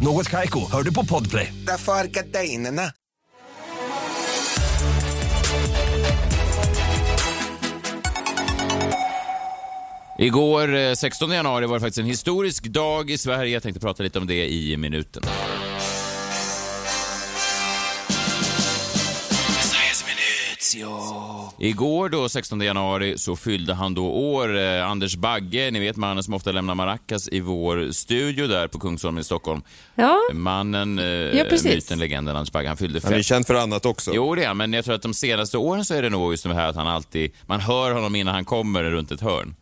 Något 0.00 0.30
Kaiko, 0.30 0.70
hör 0.72 0.82
du 0.82 0.94
på 0.94 1.06
Podplay. 1.06 1.54
Därför 1.66 1.92
är 1.92 2.04
gardinerna. 2.04 2.82
Igår, 10.18 10.74
eh, 10.74 10.92
16 10.92 11.30
januari, 11.30 11.66
var 11.66 11.74
det 11.74 11.80
faktiskt 11.80 11.98
en 11.98 12.06
historisk 12.06 12.64
dag 12.64 13.10
i 13.10 13.18
Sverige. 13.18 13.52
Jag 13.52 13.62
tänkte 13.62 13.80
prata 13.80 14.02
lite 14.02 14.18
om 14.18 14.26
det 14.26 14.48
i 14.52 14.76
minuten. 14.76 15.22
Igår 21.58 22.08
då, 22.08 22.28
16 22.28 22.60
januari, 22.60 23.18
så 23.18 23.36
fyllde 23.36 23.74
han 23.74 23.94
då 23.94 24.06
år. 24.06 24.58
Eh, 24.58 24.90
Anders 24.90 25.16
Bagge, 25.16 25.70
ni 25.70 25.80
vet 25.80 25.96
mannen 25.96 26.22
som 26.22 26.34
ofta 26.34 26.52
lämnar 26.52 26.74
maracas 26.74 27.28
i 27.28 27.40
vår 27.40 27.92
studio 27.92 28.46
där 28.46 28.68
på 28.68 28.78
Kungsholmen 28.78 29.20
i 29.20 29.24
Stockholm. 29.24 29.62
Ja, 29.94 30.18
Mannen, 30.32 30.98
eh, 30.98 31.04
Ja, 31.04 31.44
precis. 31.50 31.74
myten, 31.74 31.98
legenden 31.98 32.36
Anders 32.36 32.52
Bagge, 32.52 32.68
han 32.68 32.76
fyllde 32.76 33.00
Han 33.02 33.12
är 33.12 33.16
fem... 33.16 33.22
känd 33.22 33.46
för 33.46 33.54
annat 33.54 33.86
också. 33.86 34.10
Jo, 34.14 34.34
det 34.34 34.44
är 34.44 34.54
men 34.54 34.72
jag 34.72 34.84
tror 34.84 34.94
att 34.94 35.02
de 35.02 35.14
senaste 35.14 35.58
åren 35.58 35.84
så 35.84 35.94
är 35.94 36.02
det 36.02 36.10
nog 36.10 36.32
just 36.32 36.44
det 36.44 36.54
här 36.54 36.68
att 36.68 36.76
han 36.76 36.86
alltid... 36.86 37.32
Man 37.46 37.60
hör 37.60 37.90
honom 37.90 38.16
innan 38.16 38.34
han 38.34 38.44
kommer 38.44 38.82
runt 38.82 39.10
ett 39.10 39.20
hörn. 39.20 39.54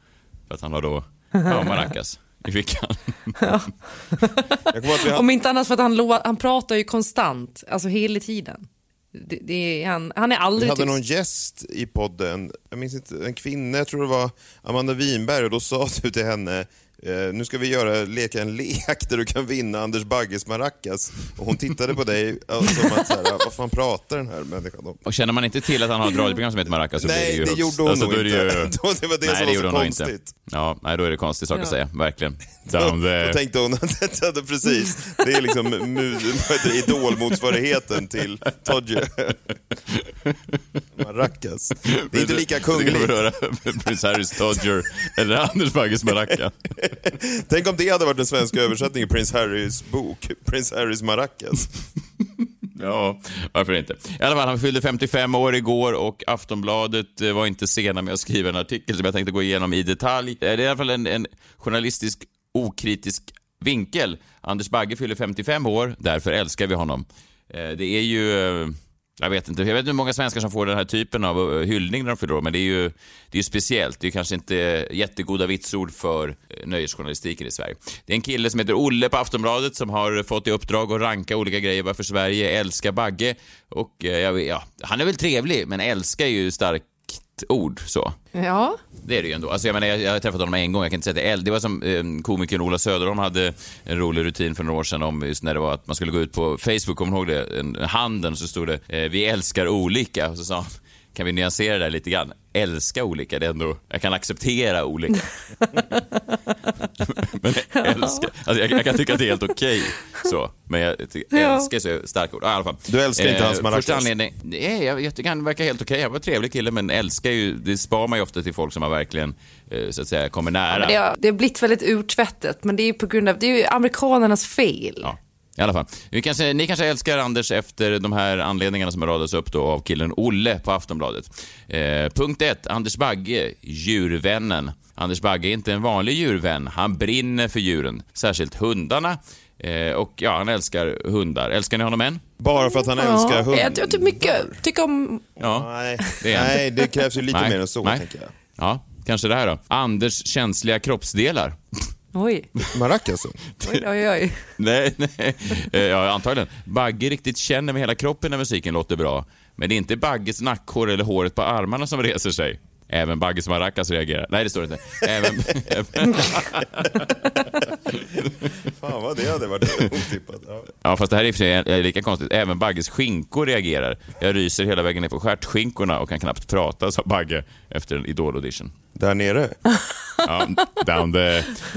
För 0.48 0.54
att 0.54 0.60
han 0.60 0.72
har 0.72 0.82
då 0.82 1.04
ja, 1.30 1.64
maracas 1.64 2.20
i 2.48 2.52
fickan. 2.52 2.90
Hade... 3.34 5.16
om 5.18 5.30
inte 5.30 5.50
annat 5.50 5.66
för 5.66 5.74
att 5.74 5.80
han, 5.80 6.20
han 6.24 6.36
pratar 6.36 6.76
ju 6.76 6.84
konstant, 6.84 7.64
alltså 7.68 7.88
hela 7.88 8.20
tiden. 8.20 8.68
Det, 9.14 9.38
det 9.42 9.84
han, 9.84 10.12
han 10.16 10.32
är 10.32 10.36
Vi 10.36 10.42
aldrig 10.42 10.68
hade 10.68 10.82
tyst. 10.82 10.88
någon 10.88 11.02
gäst 11.02 11.64
i 11.68 11.86
podden, 11.86 12.52
jag 12.70 12.78
minns 12.78 12.94
inte, 12.94 13.26
en 13.26 13.34
kvinna, 13.34 13.78
jag 13.78 13.86
tror 13.86 14.02
det 14.02 14.08
var 14.08 14.30
Amanda 14.62 14.92
Winberg 14.94 15.44
och 15.44 15.50
då 15.50 15.60
sa 15.60 15.88
du 16.02 16.10
till 16.10 16.24
henne 16.24 16.66
nu 17.32 17.44
ska 17.44 17.58
vi 17.58 17.68
göra, 17.68 18.04
leka 18.04 18.42
en 18.42 18.56
lek 18.56 19.08
där 19.08 19.16
du 19.16 19.24
kan 19.24 19.46
vinna 19.46 19.80
Anders 19.80 20.02
Bagges 20.04 20.46
maracas. 20.46 21.12
Och 21.38 21.46
hon 21.46 21.56
tittade 21.56 21.94
på 21.94 22.04
dig 22.04 22.38
ja, 22.48 22.54
som 22.54 22.92
att, 22.92 23.06
så 23.06 23.12
här, 23.12 23.38
vad 23.44 23.52
fan 23.52 23.70
pratar 23.70 24.16
den 24.16 24.28
här 24.28 24.40
människan 24.40 24.86
om? 24.86 24.98
Och 25.04 25.14
känner 25.14 25.32
man 25.32 25.44
inte 25.44 25.60
till 25.60 25.82
att 25.82 25.90
han 25.90 26.00
har 26.00 26.10
ett 26.10 26.16
radioprogram 26.16 26.50
som 26.50 26.58
heter 26.58 26.70
Maracas 26.70 27.02
så 27.02 27.08
Nej, 27.08 27.16
blir 27.18 27.26
det 27.26 27.36
ju 27.36 27.44
det 27.44 27.50
högst- 27.50 27.60
gjorde 27.60 27.82
hon 27.82 27.90
alltså, 27.90 28.04
nog 28.04 28.14
då 28.14 28.20
är 28.20 28.24
det 28.24 28.30
ju... 28.30 28.64
inte. 28.64 28.78
Då- 28.82 28.94
det 29.00 29.06
var 29.06 29.18
det 29.18 29.26
nej, 29.26 29.36
som 29.36 29.38
det 29.38 29.44
var 29.44 29.46
så 29.46 29.54
gjorde 29.54 29.68
hon 29.68 29.74
nog 29.74 29.82
konstigt. 29.82 30.08
Inte. 30.08 30.32
Ja, 30.50 30.78
nej, 30.82 30.96
då 30.96 31.04
är 31.04 31.10
det 31.10 31.16
konstig 31.16 31.48
sak 31.48 31.58
Ja. 31.58 31.62
att 31.62 31.68
säga, 31.68 31.88
verkligen. 31.94 32.36
Down 32.70 33.00
Då 33.00 33.06
there. 33.08 33.32
tänkte 33.32 33.58
hon 33.58 33.74
att 33.74 34.00
detta 34.00 34.26
hade 34.26 34.42
precis, 34.42 34.96
det 35.26 35.32
är 35.32 35.40
liksom 35.42 35.70
det, 36.64 36.74
idolmotsvarigheten 36.78 38.08
till 38.08 38.38
Todje. 38.64 39.06
Maracas. 41.04 41.72
Det 42.10 42.18
är 42.18 42.20
inte 42.20 42.34
lika 42.34 42.54
Det 42.54 42.60
kan 42.64 42.78
vi 42.78 42.84
kungligt. 42.84 43.10
höra 43.10 43.30
Prins 43.84 44.02
Harrys 44.02 44.30
Todger 44.30 44.82
eller 45.16 45.36
Anders 45.36 45.72
Bagges 45.72 46.04
Maraca. 46.04 46.50
Tänk 47.48 47.68
om 47.68 47.76
det 47.76 47.88
hade 47.88 48.04
varit 48.04 48.16
den 48.16 48.26
svenska 48.26 48.60
översättningen 48.60 49.08
Prins 49.08 49.32
Harrys 49.32 49.90
bok, 49.90 50.28
Prins 50.44 50.72
Harrys 50.72 51.02
Maracas. 51.02 51.68
Ja, 52.80 53.20
varför 53.52 53.72
inte? 53.72 53.92
I 54.20 54.22
alla 54.22 54.36
fall, 54.36 54.48
han 54.48 54.58
fyllde 54.58 54.80
55 54.80 55.34
år 55.34 55.54
igår 55.54 55.92
och 55.92 56.22
Aftonbladet 56.26 57.20
eh, 57.20 57.32
var 57.32 57.46
inte 57.46 57.66
sena 57.66 58.02
med 58.02 58.14
att 58.14 58.20
skriva 58.20 58.48
en 58.48 58.56
artikel 58.56 58.96
som 58.96 59.04
jag 59.04 59.14
tänkte 59.14 59.32
gå 59.32 59.42
igenom 59.42 59.72
i 59.72 59.82
detalj. 59.82 60.30
Eh, 60.30 60.36
det 60.40 60.48
är 60.48 60.60
i 60.60 60.66
alla 60.66 60.76
fall 60.76 60.90
en, 60.90 61.06
en 61.06 61.26
journalistisk 61.56 62.24
okritisk 62.54 63.22
vinkel. 63.60 64.18
Anders 64.40 64.70
Bagge 64.70 64.96
fyller 64.96 65.14
55 65.14 65.66
år, 65.66 65.96
därför 65.98 66.32
älskar 66.32 66.66
vi 66.66 66.74
honom. 66.74 67.04
Eh, 67.48 67.70
det 67.70 67.84
är 67.84 68.02
ju... 68.02 68.74
Jag 69.20 69.30
vet 69.30 69.48
inte 69.48 69.62
jag 69.62 69.74
vet 69.74 69.86
hur 69.86 69.92
många 69.92 70.12
svenskar 70.12 70.40
som 70.40 70.50
får 70.50 70.66
den 70.66 70.76
här 70.76 70.84
typen 70.84 71.24
av 71.24 71.60
eh, 71.60 71.66
hyllning 71.66 72.02
när 72.02 72.10
de 72.10 72.16
fyller 72.16 72.34
år, 72.34 72.42
men 72.42 72.52
det 72.52 72.58
är 72.58 72.60
ju 72.60 72.90
det 73.30 73.38
är 73.38 73.42
speciellt. 73.42 74.00
Det 74.00 74.06
är 74.06 74.10
kanske 74.10 74.34
inte 74.34 74.88
jättegoda 74.90 75.46
vitsord 75.46 75.92
för 75.92 76.28
eh, 76.28 76.66
nöjesjournalistiken 76.66 77.46
i 77.46 77.50
Sverige. 77.50 77.74
Det 78.06 78.12
är 78.12 78.14
en 78.14 78.22
kille 78.22 78.50
som 78.50 78.60
heter 78.60 78.74
Olle 78.74 79.08
på 79.08 79.16
Aftonbladet 79.16 79.76
som 79.76 79.90
har 79.90 80.22
fått 80.22 80.46
i 80.46 80.50
uppdrag 80.50 80.92
att 80.92 81.00
ranka 81.00 81.36
olika 81.36 81.60
grejer 81.60 81.82
varför 81.82 82.02
Sverige 82.02 82.60
älskar 82.60 82.92
Bagge. 82.92 83.34
Och 83.68 84.04
eh, 84.04 84.40
ja, 84.40 84.64
han 84.82 85.00
är 85.00 85.04
väl 85.04 85.16
trevlig, 85.16 85.68
men 85.68 85.80
älskar 85.80 86.24
är 86.24 86.28
ju 86.28 86.50
stark 86.50 86.82
ord 87.48 87.80
så. 87.86 88.12
Ja, 88.32 88.76
Det 89.06 89.18
är 89.18 89.22
det 89.22 89.28
ju 89.28 89.34
ändå. 89.34 89.50
Alltså 89.50 89.68
jag, 89.68 89.74
menar, 89.74 89.86
jag, 89.86 90.00
jag 90.00 90.12
har 90.12 90.20
träffat 90.20 90.40
honom 90.40 90.54
en 90.54 90.72
gång, 90.72 90.82
jag 90.82 90.92
kan 90.92 90.98
inte 90.98 91.04
säga 91.04 91.12
att 91.12 91.16
det 91.16 91.28
är 91.28 91.32
eld. 91.32 91.44
Det 91.44 91.50
var 91.50 91.60
som 91.60 91.82
eh, 91.82 92.22
komikern 92.22 92.60
Ola 92.60 92.78
Söderholm 92.78 93.18
hade 93.18 93.52
en 93.84 93.98
rolig 93.98 94.24
rutin 94.24 94.54
för 94.54 94.64
några 94.64 94.78
år 94.80 94.84
sedan 94.84 95.02
om 95.02 95.22
just 95.22 95.42
när 95.42 95.54
det 95.54 95.60
var 95.60 95.74
att 95.74 95.86
man 95.86 95.96
skulle 95.96 96.12
gå 96.12 96.20
ut 96.20 96.32
på 96.32 96.58
Facebook, 96.58 96.96
kommer 96.96 97.12
du 97.12 97.16
ihåg 97.18 97.26
det? 97.26 97.60
En, 97.60 97.76
handeln 97.80 98.32
och 98.32 98.38
så 98.38 98.48
stod 98.48 98.66
det 98.68 98.80
eh, 98.88 99.10
vi 99.10 99.24
älskar 99.24 99.68
olika 99.68 100.30
och 100.30 100.38
så 100.38 100.44
sa 100.44 100.54
han 100.54 100.64
kan 101.14 101.26
vi 101.26 101.32
nyansera 101.32 101.78
det 101.78 101.84
där 101.84 101.90
lite 101.90 102.10
grann? 102.10 102.32
Älska 102.52 103.04
olika, 103.04 103.38
det 103.38 103.46
är 103.46 103.50
ändå, 103.50 103.76
jag 103.88 104.02
kan 104.02 104.12
acceptera 104.12 104.84
olika. 104.84 105.20
men 107.32 107.54
älska, 107.72 108.28
alltså 108.44 108.62
jag, 108.62 108.70
jag 108.70 108.84
kan 108.84 108.96
tycka 108.96 109.12
att 109.12 109.18
det 109.18 109.24
är 109.24 109.28
helt 109.28 109.42
okej 109.42 109.82
så, 110.24 110.50
men 110.68 110.80
jag 110.80 111.10
tycker 111.10 111.38
Ja. 111.38 111.56
älska 111.56 111.76
är 111.76 111.80
så 111.80 112.00
starka 112.06 112.36
ord. 112.36 112.42
Ja, 112.44 112.50
i 112.50 112.54
alla 112.54 112.64
fall. 112.64 112.76
Du 112.86 113.00
älskar 113.02 113.28
inte 113.28 113.44
hans 113.44 113.62
maracas? 113.62 113.76
Första 113.84 113.96
anledning, 113.96 114.34
nej, 114.42 114.84
jag, 114.84 115.02
jag 115.02 115.14
tycker 115.14 115.28
han 115.28 115.44
verkar 115.44 115.64
helt 115.64 115.82
okej. 115.82 116.02
Han 116.02 116.10
var 116.10 116.16
en 116.16 116.22
trevlig 116.22 116.52
kille, 116.52 116.70
men 116.70 116.90
älskar 116.90 117.30
ju, 117.30 117.54
det 117.56 117.78
spar 117.78 118.08
man 118.08 118.18
ju 118.18 118.22
ofta 118.22 118.42
till 118.42 118.54
folk 118.54 118.72
som 118.72 118.80
man 118.80 118.90
verkligen, 118.90 119.34
eh, 119.70 119.90
så 119.90 120.02
att 120.02 120.08
säga, 120.08 120.28
kommer 120.28 120.50
nära. 120.50 120.78
men 120.78 120.88
det, 120.88 120.94
har, 120.94 121.16
det 121.18 121.28
har 121.28 121.32
blivit 121.32 121.62
väldigt 121.62 121.82
urtvättet, 121.82 122.64
men 122.64 122.76
det 122.76 122.82
är 122.82 122.86
ju 122.86 122.92
på 122.94 123.06
grund 123.06 123.28
av, 123.28 123.38
det 123.38 123.46
är 123.46 123.56
ju 123.56 123.64
amerikanernas 123.64 124.46
fel. 124.46 124.98
Ja. 125.02 125.18
I 125.58 125.62
alla 125.62 125.72
fall. 125.72 125.86
Vi 126.10 126.22
kanske, 126.22 126.52
ni 126.52 126.66
kanske 126.66 126.86
älskar 126.86 127.18
Anders 127.18 127.50
efter 127.52 127.98
de 127.98 128.12
här 128.12 128.38
anledningarna 128.38 128.92
som 128.92 129.02
har 129.02 129.08
radats 129.08 129.34
upp 129.34 129.52
då 129.52 129.62
av 129.62 129.80
killen 129.80 130.12
Olle 130.16 130.58
på 130.58 130.72
Aftonbladet. 130.72 131.30
Eh, 131.68 131.80
punkt 132.14 132.42
ett, 132.42 132.66
Anders 132.66 132.96
Bagge, 132.96 133.52
djurvännen. 133.60 134.70
Anders 134.94 135.20
Bagge 135.20 135.48
är 135.48 135.52
inte 135.52 135.72
en 135.72 135.82
vanlig 135.82 136.12
djurvän. 136.14 136.66
Han 136.66 136.96
brinner 136.96 137.48
för 137.48 137.60
djuren, 137.60 138.02
särskilt 138.14 138.54
hundarna. 138.54 139.18
Eh, 139.58 139.92
och 139.92 140.12
ja, 140.16 140.36
han 140.38 140.48
älskar 140.48 140.98
hundar. 141.10 141.50
Älskar 141.50 141.78
ni 141.78 141.84
honom 141.84 142.00
än? 142.00 142.20
Bara 142.38 142.70
för 142.70 142.80
att 142.80 142.86
han 142.86 142.98
älskar 142.98 143.36
Ja, 143.36 143.42
hundar? 143.42 143.62
jag, 143.62 143.74
tycker 143.74 143.98
mycket, 143.98 144.62
tycker 144.62 144.84
om... 144.84 145.20
Ja. 145.40 145.64
Nej, 145.72 145.98
Det 146.22 146.40
nej, 146.40 146.70
det 146.70 146.86
krävs 146.86 147.16
ju 147.16 147.22
lite 147.22 147.40
Nej, 147.40 147.50
mer 147.50 147.60
än 147.60 147.66
så, 147.68 147.84
nej. 147.84 147.98
tänker 147.98 148.18
jag. 148.20 148.30
Ja, 148.56 148.84
kanske 149.06 149.28
det 149.28 149.34
här 149.34 149.46
då. 149.46 149.58
Anders 149.68 150.26
känsliga 150.26 150.78
kroppsdelar. 150.80 151.54
Oj, 152.14 152.44
Maracasen? 152.78 153.30
oj, 153.72 153.82
oj. 153.86 154.08
oj. 154.08 154.32
Nej, 154.56 154.94
nej. 154.96 155.34
Eh, 155.72 155.80
Ja, 155.80 156.10
antagligen. 156.10 156.48
Bagge 156.64 157.08
riktigt 157.08 157.36
känner 157.38 157.72
med 157.72 157.80
hela 157.82 157.94
kroppen 157.94 158.30
när 158.30 158.38
musiken 158.38 158.74
låter 158.74 158.96
bra. 158.96 159.24
Men 159.56 159.68
det 159.68 159.74
är 159.74 159.76
inte 159.76 159.96
Bagges 159.96 160.40
nackhår 160.40 160.90
eller 160.90 161.04
håret 161.04 161.34
på 161.34 161.42
armarna 161.42 161.86
som 161.86 162.02
reser 162.02 162.30
sig. 162.30 162.60
Även 162.88 163.18
Bagges 163.18 163.48
maracas 163.48 163.90
reagerar. 163.90 164.26
Nej, 164.30 164.44
det 164.44 164.50
står 164.50 164.64
inte. 164.64 164.78
Även, 165.08 165.42
Fan 168.80 169.02
vad 169.02 169.16
det 169.16 169.30
hade 169.30 169.46
varit 169.46 169.80
otippat. 169.92 170.40
Ja. 170.46 170.62
ja, 170.82 170.96
fast 170.96 171.10
det 171.10 171.16
här 171.16 171.24
är 171.24 171.28
i 171.28 171.30
och 171.30 171.34
för 171.34 171.38
sig 171.38 171.52
är 171.52 171.82
lika 171.82 172.02
konstigt. 172.02 172.32
Även 172.32 172.58
Bagges 172.58 172.88
skinkor 172.88 173.46
reagerar. 173.46 173.98
Jag 174.20 174.34
ryser 174.36 174.64
hela 174.64 174.82
vägen 174.82 175.02
ner 175.02 175.08
på 175.08 175.20
stjärtskinkorna 175.20 175.98
och 175.98 176.08
kan 176.08 176.20
knappt 176.20 176.48
prata, 176.48 176.92
sa 176.92 177.02
Bagge 177.06 177.44
efter 177.68 177.96
en 177.96 178.06
Idol-audition. 178.06 178.72
Där 178.94 179.14
nere? 179.14 179.48
Ja, 180.18 180.48
down 180.86 181.12
the... 181.12 181.18